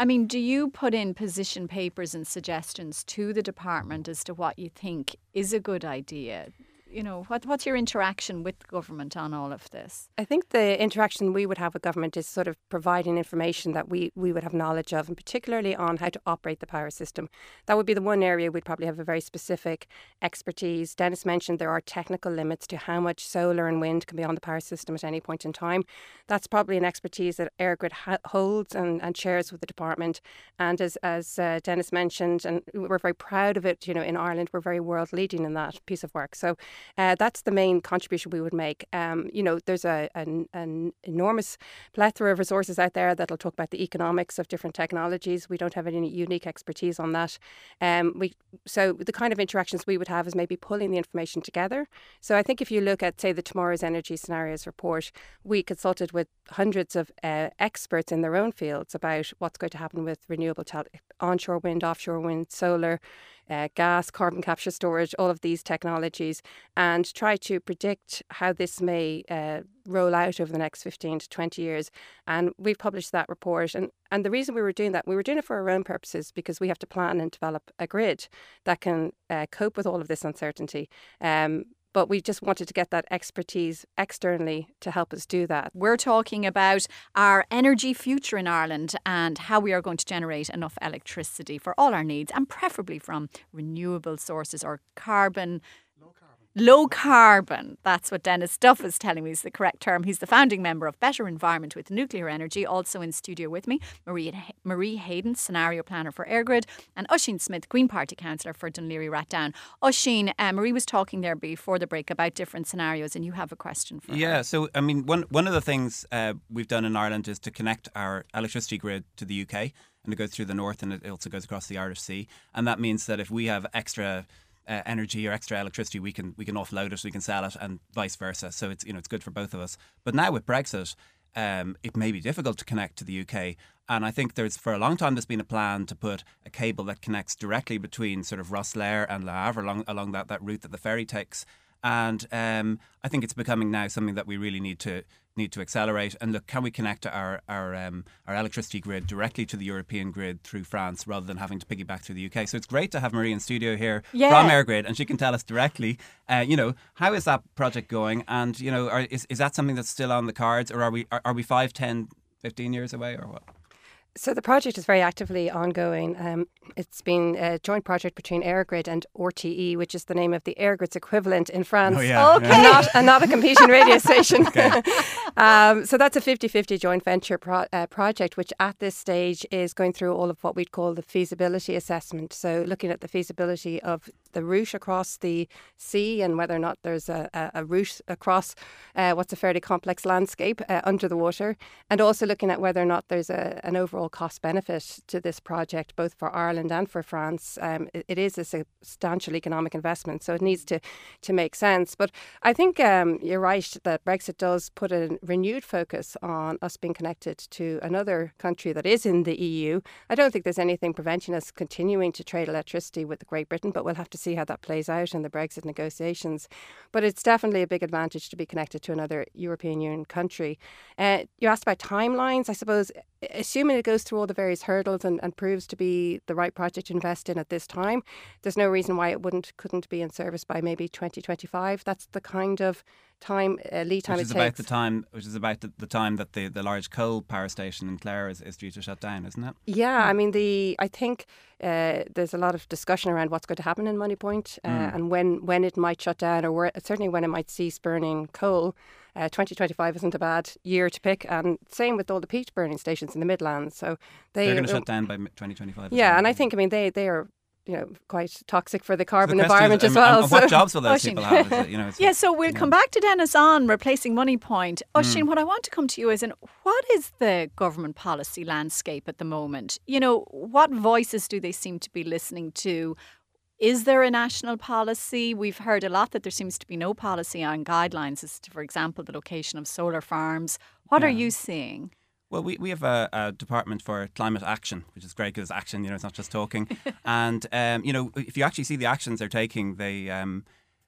I 0.00 0.06
mean, 0.06 0.26
do 0.26 0.38
you 0.38 0.70
put 0.70 0.94
in 0.94 1.12
position 1.12 1.68
papers 1.68 2.14
and 2.14 2.26
suggestions 2.26 3.04
to 3.04 3.34
the 3.34 3.42
department 3.42 4.08
as 4.08 4.24
to 4.24 4.32
what 4.32 4.58
you 4.58 4.70
think 4.70 5.16
is 5.34 5.52
a 5.52 5.60
good 5.60 5.84
idea? 5.84 6.46
You 6.92 7.04
know, 7.04 7.22
what, 7.28 7.46
what's 7.46 7.66
your 7.66 7.76
interaction 7.76 8.42
with 8.42 8.66
government 8.66 9.16
on 9.16 9.32
all 9.32 9.52
of 9.52 9.70
this? 9.70 10.08
I 10.18 10.24
think 10.24 10.48
the 10.48 10.80
interaction 10.82 11.32
we 11.32 11.46
would 11.46 11.58
have 11.58 11.72
with 11.72 11.82
government 11.82 12.16
is 12.16 12.26
sort 12.26 12.48
of 12.48 12.56
providing 12.68 13.16
information 13.16 13.72
that 13.72 13.88
we, 13.88 14.10
we 14.16 14.32
would 14.32 14.42
have 14.42 14.52
knowledge 14.52 14.92
of, 14.92 15.06
and 15.06 15.16
particularly 15.16 15.76
on 15.76 15.98
how 15.98 16.08
to 16.08 16.20
operate 16.26 16.58
the 16.58 16.66
power 16.66 16.90
system. 16.90 17.28
That 17.66 17.76
would 17.76 17.86
be 17.86 17.94
the 17.94 18.02
one 18.02 18.24
area 18.24 18.50
we'd 18.50 18.64
probably 18.64 18.86
have 18.86 18.98
a 18.98 19.04
very 19.04 19.20
specific 19.20 19.86
expertise. 20.20 20.96
Denis 20.96 21.24
mentioned 21.24 21.60
there 21.60 21.70
are 21.70 21.80
technical 21.80 22.32
limits 22.32 22.66
to 22.66 22.76
how 22.76 22.98
much 22.98 23.24
solar 23.24 23.68
and 23.68 23.80
wind 23.80 24.08
can 24.08 24.16
be 24.16 24.24
on 24.24 24.34
the 24.34 24.40
power 24.40 24.60
system 24.60 24.96
at 24.96 25.04
any 25.04 25.20
point 25.20 25.44
in 25.44 25.52
time. 25.52 25.84
That's 26.26 26.48
probably 26.48 26.76
an 26.76 26.84
expertise 26.84 27.36
that 27.36 27.52
EirGrid 27.60 27.92
ha- 27.92 28.18
holds 28.26 28.74
and, 28.74 29.00
and 29.00 29.16
shares 29.16 29.52
with 29.52 29.60
the 29.60 29.66
department. 29.68 30.20
And 30.58 30.80
as, 30.80 30.96
as 31.04 31.38
uh, 31.38 31.60
Denis 31.62 31.92
mentioned, 31.92 32.44
and 32.44 32.62
we're 32.74 32.98
very 32.98 33.14
proud 33.14 33.56
of 33.56 33.64
it, 33.64 33.86
you 33.86 33.94
know, 33.94 34.02
in 34.02 34.16
Ireland, 34.16 34.50
we're 34.52 34.58
very 34.60 34.80
world 34.80 35.12
leading 35.12 35.44
in 35.44 35.54
that 35.54 35.78
piece 35.86 36.02
of 36.02 36.12
work. 36.14 36.34
So 36.34 36.56
uh, 36.98 37.14
that's 37.18 37.42
the 37.42 37.50
main 37.50 37.80
contribution 37.80 38.30
we 38.30 38.40
would 38.40 38.54
make. 38.54 38.84
Um, 38.92 39.28
you 39.32 39.42
know, 39.42 39.58
there's 39.66 39.84
a, 39.84 40.08
an, 40.14 40.46
an, 40.52 40.92
enormous 41.02 41.58
plethora 41.92 42.32
of 42.32 42.38
resources 42.38 42.78
out 42.78 42.94
there 42.94 43.14
that'll 43.14 43.36
talk 43.36 43.52
about 43.52 43.70
the 43.70 43.82
economics 43.82 44.38
of 44.38 44.48
different 44.48 44.74
technologies. 44.74 45.48
We 45.48 45.56
don't 45.56 45.74
have 45.74 45.86
any 45.86 46.08
unique 46.08 46.46
expertise 46.46 46.98
on 46.98 47.12
that. 47.12 47.38
Um, 47.80 48.14
we 48.16 48.34
so 48.66 48.92
the 48.92 49.12
kind 49.12 49.32
of 49.32 49.38
interactions 49.38 49.86
we 49.86 49.98
would 49.98 50.08
have 50.08 50.26
is 50.26 50.34
maybe 50.34 50.56
pulling 50.56 50.90
the 50.90 50.98
information 50.98 51.42
together. 51.42 51.88
So 52.20 52.36
I 52.36 52.42
think 52.42 52.60
if 52.60 52.70
you 52.70 52.80
look 52.80 53.02
at 53.02 53.20
say 53.20 53.32
the 53.32 53.42
Tomorrow's 53.42 53.82
Energy 53.82 54.16
Scenarios 54.16 54.66
report, 54.66 55.12
we 55.44 55.62
consulted 55.62 56.12
with 56.12 56.28
hundreds 56.50 56.96
of 56.96 57.10
uh, 57.22 57.50
experts 57.58 58.12
in 58.12 58.22
their 58.22 58.36
own 58.36 58.52
fields 58.52 58.94
about 58.94 59.32
what's 59.38 59.58
going 59.58 59.70
to 59.70 59.78
happen 59.78 60.04
with 60.04 60.20
renewable 60.28 60.64
te- 60.64 61.00
onshore 61.20 61.58
wind, 61.58 61.84
offshore 61.84 62.20
wind, 62.20 62.46
solar 62.50 63.00
uh, 63.50 63.68
gas, 63.74 64.10
carbon 64.10 64.40
capture 64.40 64.70
storage, 64.70 65.14
all 65.18 65.28
of 65.28 65.40
these 65.40 65.62
technologies, 65.62 66.40
and 66.76 67.12
try 67.12 67.36
to 67.36 67.60
predict 67.60 68.22
how 68.30 68.52
this 68.52 68.80
may 68.80 69.24
uh, 69.28 69.60
roll 69.86 70.14
out 70.14 70.40
over 70.40 70.52
the 70.52 70.58
next 70.58 70.82
15 70.82 71.18
to 71.18 71.28
20 71.28 71.60
years. 71.60 71.90
And 72.26 72.52
we've 72.56 72.78
published 72.78 73.12
that 73.12 73.28
report. 73.28 73.74
And, 73.74 73.90
and 74.10 74.24
the 74.24 74.30
reason 74.30 74.54
we 74.54 74.62
were 74.62 74.72
doing 74.72 74.92
that, 74.92 75.06
we 75.06 75.16
were 75.16 75.22
doing 75.22 75.38
it 75.38 75.44
for 75.44 75.56
our 75.56 75.68
own 75.68 75.84
purposes 75.84 76.30
because 76.32 76.60
we 76.60 76.68
have 76.68 76.78
to 76.78 76.86
plan 76.86 77.20
and 77.20 77.30
develop 77.30 77.70
a 77.78 77.86
grid 77.86 78.28
that 78.64 78.80
can 78.80 79.12
uh, 79.28 79.46
cope 79.50 79.76
with 79.76 79.86
all 79.86 80.00
of 80.00 80.08
this 80.08 80.24
uncertainty. 80.24 80.88
Um, 81.20 81.64
but 81.92 82.08
we 82.08 82.20
just 82.20 82.42
wanted 82.42 82.68
to 82.68 82.74
get 82.74 82.90
that 82.90 83.04
expertise 83.10 83.84
externally 83.98 84.68
to 84.80 84.90
help 84.90 85.12
us 85.12 85.26
do 85.26 85.46
that. 85.46 85.70
We're 85.74 85.96
talking 85.96 86.46
about 86.46 86.86
our 87.14 87.46
energy 87.50 87.92
future 87.94 88.38
in 88.38 88.46
Ireland 88.46 88.94
and 89.04 89.38
how 89.38 89.60
we 89.60 89.72
are 89.72 89.82
going 89.82 89.96
to 89.96 90.06
generate 90.06 90.48
enough 90.50 90.76
electricity 90.80 91.58
for 91.58 91.74
all 91.78 91.94
our 91.94 92.04
needs 92.04 92.32
and 92.34 92.48
preferably 92.48 92.98
from 92.98 93.28
renewable 93.52 94.16
sources 94.16 94.62
or 94.62 94.80
carbon 94.94 95.60
Low 96.56 96.88
carbon. 96.88 97.78
That's 97.84 98.10
what 98.10 98.24
Denis 98.24 98.58
Duff 98.58 98.82
is 98.82 98.98
telling 98.98 99.22
me 99.22 99.30
is 99.30 99.42
the 99.42 99.52
correct 99.52 99.78
term. 99.78 100.02
He's 100.02 100.18
the 100.18 100.26
founding 100.26 100.60
member 100.60 100.88
of 100.88 100.98
Better 100.98 101.28
Environment 101.28 101.76
with 101.76 101.92
Nuclear 101.92 102.28
Energy. 102.28 102.66
Also 102.66 103.00
in 103.00 103.12
studio 103.12 103.48
with 103.48 103.68
me, 103.68 103.78
Marie, 104.04 104.32
Marie 104.64 104.96
Hayden, 104.96 105.36
scenario 105.36 105.84
planner 105.84 106.10
for 106.10 106.26
EirGrid, 106.26 106.64
and 106.96 107.06
Ossian 107.06 107.40
Smyth, 107.40 107.68
Green 107.68 107.86
Party 107.86 108.16
councillor 108.16 108.52
for 108.52 108.68
Laoghaire 108.68 109.12
Rathdown. 109.12 109.54
Ossian, 109.80 110.32
uh, 110.40 110.52
Marie 110.52 110.72
was 110.72 110.84
talking 110.84 111.20
there 111.20 111.36
before 111.36 111.78
the 111.78 111.86
break 111.86 112.10
about 112.10 112.34
different 112.34 112.66
scenarios, 112.66 113.14
and 113.14 113.24
you 113.24 113.30
have 113.30 113.52
a 113.52 113.56
question 113.56 114.00
for 114.00 114.12
yeah, 114.12 114.38
her. 114.38 114.42
so 114.42 114.68
I 114.74 114.80
mean, 114.80 115.06
one 115.06 115.26
one 115.28 115.46
of 115.46 115.52
the 115.52 115.60
things 115.60 116.04
uh, 116.10 116.34
we've 116.50 116.66
done 116.66 116.84
in 116.84 116.96
Ireland 116.96 117.28
is 117.28 117.38
to 117.40 117.52
connect 117.52 117.88
our 117.94 118.24
electricity 118.34 118.76
grid 118.76 119.04
to 119.18 119.24
the 119.24 119.42
UK, 119.42 119.54
and 120.02 120.12
it 120.12 120.16
goes 120.16 120.30
through 120.30 120.46
the 120.46 120.54
north, 120.54 120.82
and 120.82 120.94
it 120.94 121.08
also 121.08 121.30
goes 121.30 121.44
across 121.44 121.68
the 121.68 121.78
Irish 121.78 122.00
Sea, 122.00 122.26
and 122.52 122.66
that 122.66 122.80
means 122.80 123.06
that 123.06 123.20
if 123.20 123.30
we 123.30 123.46
have 123.46 123.66
extra 123.72 124.26
uh, 124.70 124.82
energy 124.86 125.26
or 125.26 125.32
extra 125.32 125.60
electricity, 125.60 125.98
we 125.98 126.12
can 126.12 126.34
we 126.38 126.44
can 126.44 126.54
offload 126.54 126.92
it, 126.92 127.04
we 127.04 127.10
can 127.10 127.20
sell 127.20 127.44
it, 127.44 127.56
and 127.60 127.80
vice 127.92 128.16
versa. 128.16 128.52
So 128.52 128.70
it's 128.70 128.84
you 128.84 128.92
know 128.92 128.98
it's 128.98 129.08
good 129.08 129.24
for 129.24 129.32
both 129.32 129.52
of 129.52 129.60
us. 129.60 129.76
But 130.04 130.14
now 130.14 130.30
with 130.30 130.46
Brexit, 130.46 130.94
um, 131.34 131.76
it 131.82 131.96
may 131.96 132.12
be 132.12 132.20
difficult 132.20 132.56
to 132.58 132.64
connect 132.64 132.96
to 132.98 133.04
the 133.04 133.20
UK. 133.20 133.56
And 133.88 134.06
I 134.06 134.12
think 134.12 134.34
there's 134.34 134.56
for 134.56 134.72
a 134.72 134.78
long 134.78 134.96
time 134.96 135.16
there's 135.16 135.26
been 135.26 135.40
a 135.40 135.44
plan 135.44 135.86
to 135.86 135.96
put 135.96 136.22
a 136.46 136.50
cable 136.50 136.84
that 136.84 137.02
connects 137.02 137.34
directly 137.34 137.76
between 137.78 138.22
sort 138.22 138.40
of 138.40 138.48
Rosslare 138.48 139.04
and 139.08 139.24
Le 139.24 139.32
Havre 139.32 139.62
along 139.62 139.84
along 139.88 140.12
that, 140.12 140.28
that 140.28 140.42
route 140.42 140.62
that 140.62 140.70
the 140.70 140.78
ferry 140.78 141.04
takes. 141.04 141.44
And 141.82 142.26
um, 142.30 142.78
I 143.02 143.08
think 143.08 143.24
it's 143.24 143.32
becoming 143.32 143.70
now 143.70 143.88
something 143.88 144.14
that 144.14 144.26
we 144.26 144.36
really 144.36 144.60
need 144.60 144.78
to 144.80 145.02
need 145.40 145.52
to 145.52 145.60
accelerate. 145.60 146.14
And 146.20 146.32
look, 146.32 146.46
can 146.46 146.62
we 146.62 146.70
connect 146.70 147.06
our 147.06 147.40
our 147.48 147.74
um, 147.74 148.04
our 148.26 148.36
electricity 148.36 148.80
grid 148.80 149.06
directly 149.06 149.44
to 149.46 149.56
the 149.56 149.64
European 149.64 150.10
grid 150.10 150.42
through 150.42 150.64
France 150.64 151.06
rather 151.06 151.26
than 151.26 151.38
having 151.38 151.58
to 151.58 151.66
piggyback 151.66 152.02
through 152.02 152.16
the 152.16 152.26
UK? 152.26 152.48
So 152.48 152.56
it's 152.56 152.66
great 152.66 152.90
to 152.92 153.00
have 153.00 153.12
Marie 153.12 153.32
in 153.32 153.40
studio 153.40 153.76
here 153.76 154.02
yeah. 154.12 154.30
from 154.30 154.50
EirGrid, 154.50 154.86
and 154.86 154.96
she 154.96 155.04
can 155.04 155.16
tell 155.16 155.34
us 155.34 155.42
directly. 155.42 155.98
Uh, 156.28 156.44
you 156.46 156.56
know, 156.56 156.74
how 156.94 157.12
is 157.14 157.24
that 157.24 157.42
project 157.54 157.88
going? 157.88 158.24
And 158.28 158.58
you 158.60 158.70
know, 158.70 158.88
are, 158.88 159.02
is 159.02 159.26
is 159.28 159.38
that 159.38 159.54
something 159.54 159.76
that's 159.76 159.90
still 159.90 160.12
on 160.12 160.26
the 160.26 160.32
cards, 160.32 160.70
or 160.70 160.82
are 160.82 160.90
we 160.90 161.06
are, 161.10 161.20
are 161.24 161.34
we 161.34 161.42
five, 161.42 161.72
ten, 161.72 162.08
fifteen 162.38 162.72
years 162.72 162.92
away, 162.92 163.16
or 163.16 163.26
what? 163.26 163.42
So 164.16 164.34
the 164.34 164.42
project 164.42 164.76
is 164.76 164.84
very 164.84 165.00
actively 165.00 165.48
ongoing. 165.50 166.16
Um, 166.18 166.46
it's 166.76 167.00
been 167.00 167.36
a 167.36 167.58
joint 167.60 167.84
project 167.84 168.16
between 168.16 168.42
EirGrid 168.42 168.88
and 168.88 169.06
RTE, 169.16 169.76
which 169.76 169.94
is 169.94 170.04
the 170.04 170.14
name 170.14 170.34
of 170.34 170.42
the 170.44 170.56
EirGrid's 170.60 170.96
equivalent 170.96 171.48
in 171.48 171.62
France. 171.62 171.96
Oh, 171.96 172.00
yeah. 172.00 172.34
Okay. 172.34 172.50
And 172.50 172.62
not, 172.62 172.86
and 172.94 173.06
not 173.06 173.22
a 173.22 173.28
competing 173.28 173.68
radio 173.68 173.98
station. 174.10 174.46
um, 175.36 175.86
so 175.86 175.96
that's 175.96 176.16
a 176.16 176.20
50-50 176.20 176.80
joint 176.80 177.04
venture 177.04 177.38
pro- 177.38 177.66
uh, 177.72 177.86
project, 177.86 178.36
which 178.36 178.52
at 178.58 178.78
this 178.80 178.96
stage 178.96 179.46
is 179.52 179.72
going 179.72 179.92
through 179.92 180.12
all 180.14 180.28
of 180.28 180.42
what 180.42 180.56
we'd 180.56 180.72
call 180.72 180.92
the 180.92 181.02
feasibility 181.02 181.76
assessment. 181.76 182.32
So 182.32 182.64
looking 182.66 182.90
at 182.90 183.00
the 183.00 183.08
feasibility 183.08 183.80
of 183.82 184.10
the 184.32 184.44
route 184.44 184.74
across 184.74 185.16
the 185.16 185.48
sea 185.76 186.22
and 186.22 186.36
whether 186.36 186.54
or 186.54 186.58
not 186.58 186.78
there's 186.82 187.08
a, 187.08 187.28
a, 187.34 187.50
a 187.54 187.64
route 187.64 188.00
across 188.08 188.54
uh, 188.94 189.12
what's 189.12 189.32
a 189.32 189.36
fairly 189.36 189.60
complex 189.60 190.04
landscape 190.04 190.60
uh, 190.68 190.80
under 190.84 191.08
the 191.08 191.16
water, 191.16 191.56
and 191.88 192.00
also 192.00 192.26
looking 192.26 192.50
at 192.50 192.60
whether 192.60 192.80
or 192.80 192.86
not 192.86 193.04
there's 193.08 193.30
a, 193.30 193.60
an 193.64 193.76
overall 193.76 194.08
cost 194.08 194.42
benefit 194.42 195.00
to 195.06 195.20
this 195.20 195.40
project, 195.40 195.94
both 195.96 196.14
for 196.14 196.34
Ireland 196.34 196.72
and 196.72 196.88
for 196.88 197.02
France. 197.02 197.58
Um, 197.60 197.88
it, 197.94 198.04
it 198.08 198.18
is 198.18 198.38
a 198.38 198.44
substantial 198.44 199.36
economic 199.36 199.74
investment, 199.74 200.22
so 200.22 200.34
it 200.34 200.42
needs 200.42 200.64
to, 200.66 200.80
to 201.22 201.32
make 201.32 201.54
sense. 201.54 201.94
But 201.94 202.10
I 202.42 202.52
think 202.52 202.80
um, 202.80 203.18
you're 203.22 203.40
right 203.40 203.76
that 203.84 204.04
Brexit 204.04 204.36
does 204.36 204.70
put 204.70 204.92
a 204.92 205.18
renewed 205.22 205.64
focus 205.64 206.16
on 206.22 206.58
us 206.62 206.76
being 206.76 206.94
connected 206.94 207.38
to 207.50 207.78
another 207.82 208.32
country 208.38 208.72
that 208.72 208.86
is 208.86 209.06
in 209.06 209.24
the 209.24 209.40
EU. 209.40 209.80
I 210.08 210.14
don't 210.14 210.32
think 210.32 210.44
there's 210.44 210.58
anything 210.58 210.94
preventing 210.94 211.34
us 211.34 211.50
continuing 211.50 212.12
to 212.12 212.24
trade 212.24 212.48
electricity 212.48 213.04
with 213.04 213.26
Great 213.26 213.48
Britain, 213.48 213.70
but 213.70 213.84
we'll 213.84 213.94
have 213.94 214.10
to 214.10 214.18
see 214.20 214.34
how 214.34 214.44
that 214.44 214.62
plays 214.62 214.88
out 214.88 215.14
in 215.14 215.22
the 215.22 215.30
Brexit 215.30 215.64
negotiations. 215.64 216.48
But 216.92 217.04
it's 217.04 217.22
definitely 217.22 217.62
a 217.62 217.66
big 217.66 217.82
advantage 217.82 218.28
to 218.30 218.36
be 218.36 218.46
connected 218.46 218.82
to 218.82 218.92
another 218.92 219.26
European 219.34 219.80
Union 219.80 220.04
country. 220.04 220.58
Uh, 220.98 221.24
you 221.38 221.48
asked 221.48 221.62
about 221.62 221.78
timelines. 221.78 222.48
I 222.48 222.52
suppose 222.54 222.92
assuming 223.34 223.76
it 223.76 223.84
goes 223.84 224.02
through 224.02 224.18
all 224.18 224.26
the 224.26 224.34
various 224.34 224.62
hurdles 224.62 225.04
and, 225.04 225.20
and 225.22 225.36
proves 225.36 225.66
to 225.66 225.76
be 225.76 226.20
the 226.26 226.34
right 226.34 226.54
project 226.54 226.86
to 226.88 226.94
invest 226.94 227.28
in 227.28 227.38
at 227.38 227.50
this 227.50 227.66
time, 227.66 228.02
there's 228.42 228.56
no 228.56 228.66
reason 228.68 228.96
why 228.96 229.10
it 229.10 229.22
wouldn't 229.22 229.52
couldn't 229.56 229.88
be 229.88 230.00
in 230.00 230.10
service 230.10 230.44
by 230.44 230.60
maybe 230.60 230.88
2025. 230.88 231.84
That's 231.84 232.06
the 232.12 232.20
kind 232.20 232.60
of 232.60 232.82
time 233.20 233.58
uh, 233.70 233.82
lead 233.82 234.02
time 234.04 234.16
which 234.16 234.24
is 234.24 234.30
it 234.30 234.34
about 234.36 234.44
takes. 234.46 234.56
the 234.56 234.64
time 234.64 235.04
which 235.10 235.26
is 235.26 235.34
about 235.34 235.60
the, 235.60 235.70
the 235.76 235.86
time 235.86 236.16
that 236.16 236.32
the, 236.32 236.48
the 236.48 236.62
large 236.62 236.88
coal 236.88 237.20
power 237.20 237.50
station 237.50 237.86
in 237.86 237.98
Clare 237.98 238.30
is, 238.30 238.40
is 238.40 238.56
due 238.56 238.70
to 238.70 238.80
shut 238.80 238.98
down, 239.00 239.26
isn't 239.26 239.44
it? 239.44 239.54
Yeah, 239.66 240.06
I 240.06 240.14
mean 240.14 240.30
the 240.30 240.74
I 240.78 240.88
think 240.88 241.26
uh, 241.62 242.04
there's 242.14 242.32
a 242.32 242.38
lot 242.38 242.54
of 242.54 242.66
discussion 242.70 243.10
around 243.10 243.30
what's 243.30 243.44
going 243.44 243.56
to 243.56 243.62
happen 243.62 243.86
in 243.86 243.96
Moneypoint 243.96 244.58
uh, 244.64 244.68
Mm. 244.70 244.94
and 244.94 245.10
when 245.10 245.44
when 245.44 245.64
it 245.64 245.76
might 245.76 246.00
shut 246.00 246.16
down 246.16 246.46
or 246.46 246.52
where, 246.52 246.70
certainly 246.82 247.10
when 247.10 247.24
it 247.24 247.28
might 247.28 247.50
cease 247.50 247.78
burning 247.78 248.28
coal. 248.32 248.74
Uh, 249.16 249.28
2025 249.28 249.96
isn't 249.96 250.14
a 250.14 250.18
bad 250.18 250.52
year 250.64 250.88
to 250.90 251.00
pick, 251.00 251.26
and 251.28 251.58
same 251.68 251.96
with 251.96 252.10
all 252.10 252.20
the 252.20 252.26
peat 252.26 252.54
burning 252.54 252.78
stations 252.78 253.14
in 253.14 253.20
the 253.20 253.26
Midlands. 253.26 253.76
So 253.76 253.96
they 254.34 254.46
They're 254.46 254.54
going 254.54 254.66
to 254.66 254.72
shut 254.72 254.86
down 254.86 255.06
by 255.06 255.16
2025. 255.16 255.92
Yeah, 255.92 256.10
well. 256.10 256.18
and 256.18 256.26
I 256.26 256.32
think 256.32 256.54
I 256.54 256.56
mean 256.56 256.68
they 256.70 256.90
they 256.90 257.08
are 257.08 257.28
you 257.66 257.76
know 257.76 257.88
quite 258.08 258.40
toxic 258.46 258.82
for 258.82 258.96
the 258.96 259.02
So 259.02 259.04
the 259.04 259.10
carbon 259.10 259.40
environment 259.40 259.82
is, 259.84 259.92
as 259.92 259.96
um, 259.96 260.02
well. 260.02 260.22
um, 260.24 260.28
so- 260.28 260.36
what 260.40 260.48
jobs 260.50 260.74
will 260.74 260.80
those 260.80 261.00
Ossian. 261.02 261.08
people 261.10 261.24
have? 261.24 261.52
It, 261.52 261.68
you 261.68 261.76
know, 261.76 261.90
Yeah, 261.98 262.12
so 262.12 262.32
we'll 262.32 262.52
yeah. 262.52 262.58
come 262.58 262.70
back 262.70 262.90
to 262.92 263.00
Denis 263.00 263.34
on 263.36 263.66
replacing 263.66 264.14
Money 264.14 264.36
Point. 264.38 264.80
Ossian, 264.94 265.22
Mm. 265.24 265.28
what 265.28 265.38
I 265.38 265.44
want 265.44 265.62
to 265.64 265.70
come 265.70 265.86
to 265.88 266.00
you 266.00 266.08
is, 266.10 266.22
and 266.22 266.32
what 266.62 266.84
is 266.94 267.12
the 267.18 267.50
government 267.56 267.96
policy 267.96 268.44
landscape 268.44 269.08
at 269.08 269.18
the 269.18 269.24
moment? 269.26 269.78
You 269.86 270.00
know, 270.00 270.20
what 270.30 270.70
voices 270.72 271.28
do 271.28 271.38
they 271.38 271.52
seem 271.52 271.78
to 271.80 271.90
be 271.90 272.02
listening 272.02 272.52
to? 272.52 272.96
Is 273.60 273.84
there 273.84 274.02
a 274.02 274.10
national 274.10 274.56
policy? 274.56 275.34
We've 275.34 275.58
heard 275.58 275.84
a 275.84 275.90
lot 275.90 276.12
that 276.12 276.22
there 276.22 276.30
seems 276.30 276.56
to 276.58 276.66
be 276.66 276.78
no 276.78 276.94
policy 276.94 277.44
on 277.44 277.62
guidelines 277.62 278.24
as 278.24 278.40
to, 278.40 278.50
for 278.50 278.62
example, 278.62 279.04
the 279.04 279.12
location 279.12 279.58
of 279.58 279.68
solar 279.68 280.00
farms. 280.00 280.58
What 280.88 281.04
are 281.04 281.10
you 281.10 281.30
seeing? 281.30 281.90
Well, 282.30 282.42
we, 282.42 282.56
we 282.56 282.70
have 282.70 282.82
a, 282.82 283.10
a 283.12 283.32
department 283.32 283.82
for 283.82 284.08
climate 284.14 284.42
action, 284.42 284.86
which 284.94 285.04
is 285.04 285.12
great 285.12 285.34
because 285.34 285.50
action, 285.50 285.84
you 285.84 285.90
know, 285.90 285.94
it's 285.94 286.04
not 286.04 286.14
just 286.14 286.32
talking. 286.32 286.68
and 287.04 287.46
um, 287.52 287.84
you 287.84 287.92
know, 287.92 288.10
if 288.16 288.34
you 288.38 288.44
actually 288.44 288.64
see 288.64 288.76
the 288.76 288.86
actions 288.86 289.18
they're 289.18 289.28
taking, 289.28 289.74
they 289.74 290.08
um, 290.08 290.46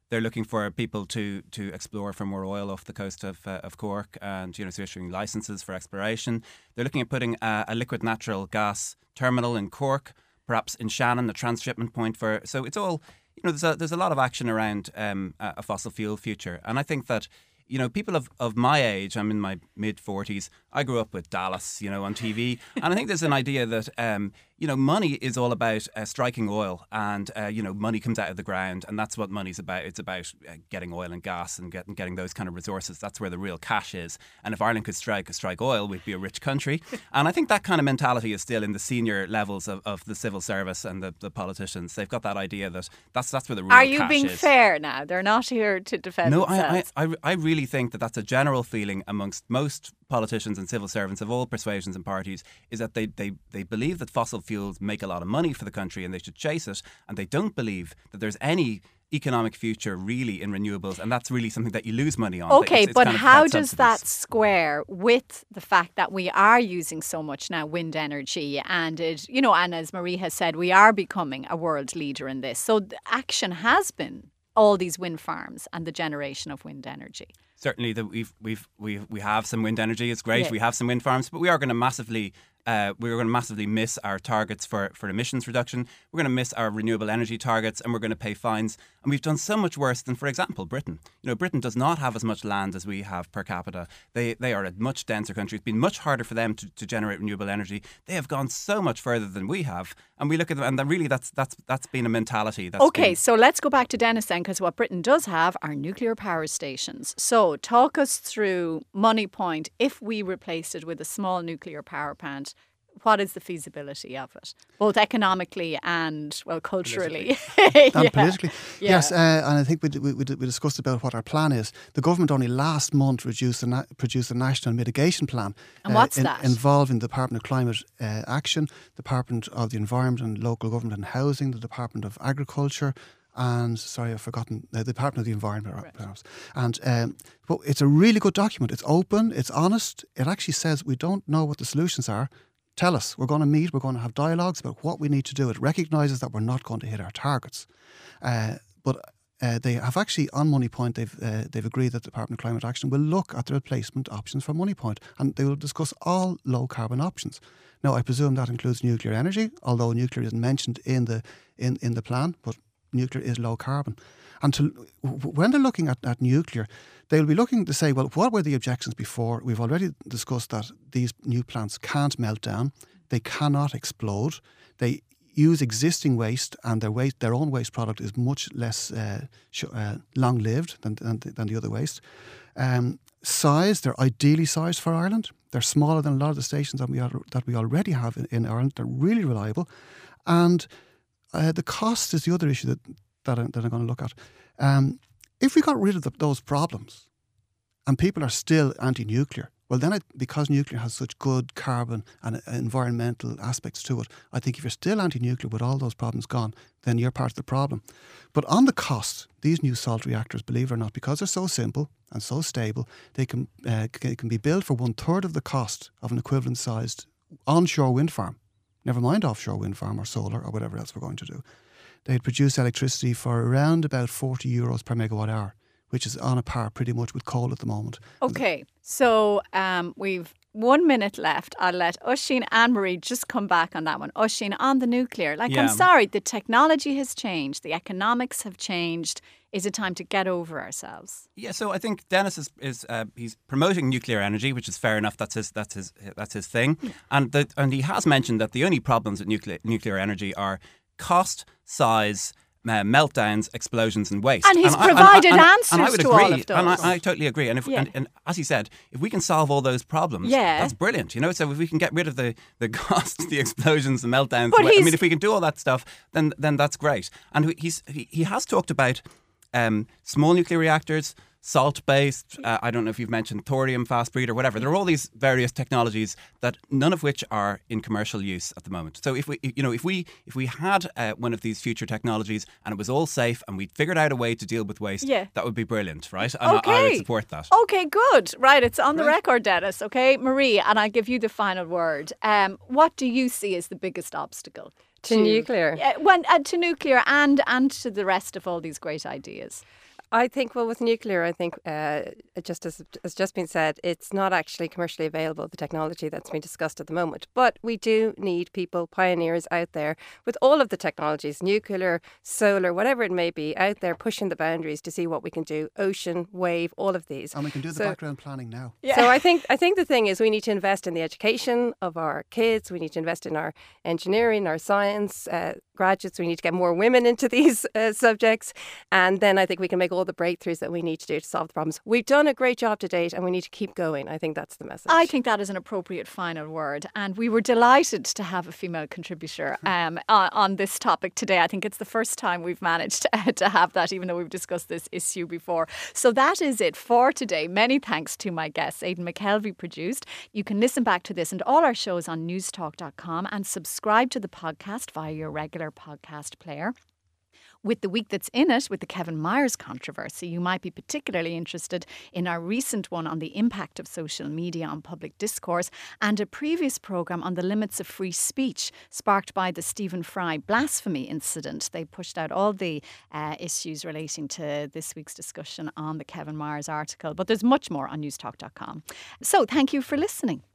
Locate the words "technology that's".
305.57-306.29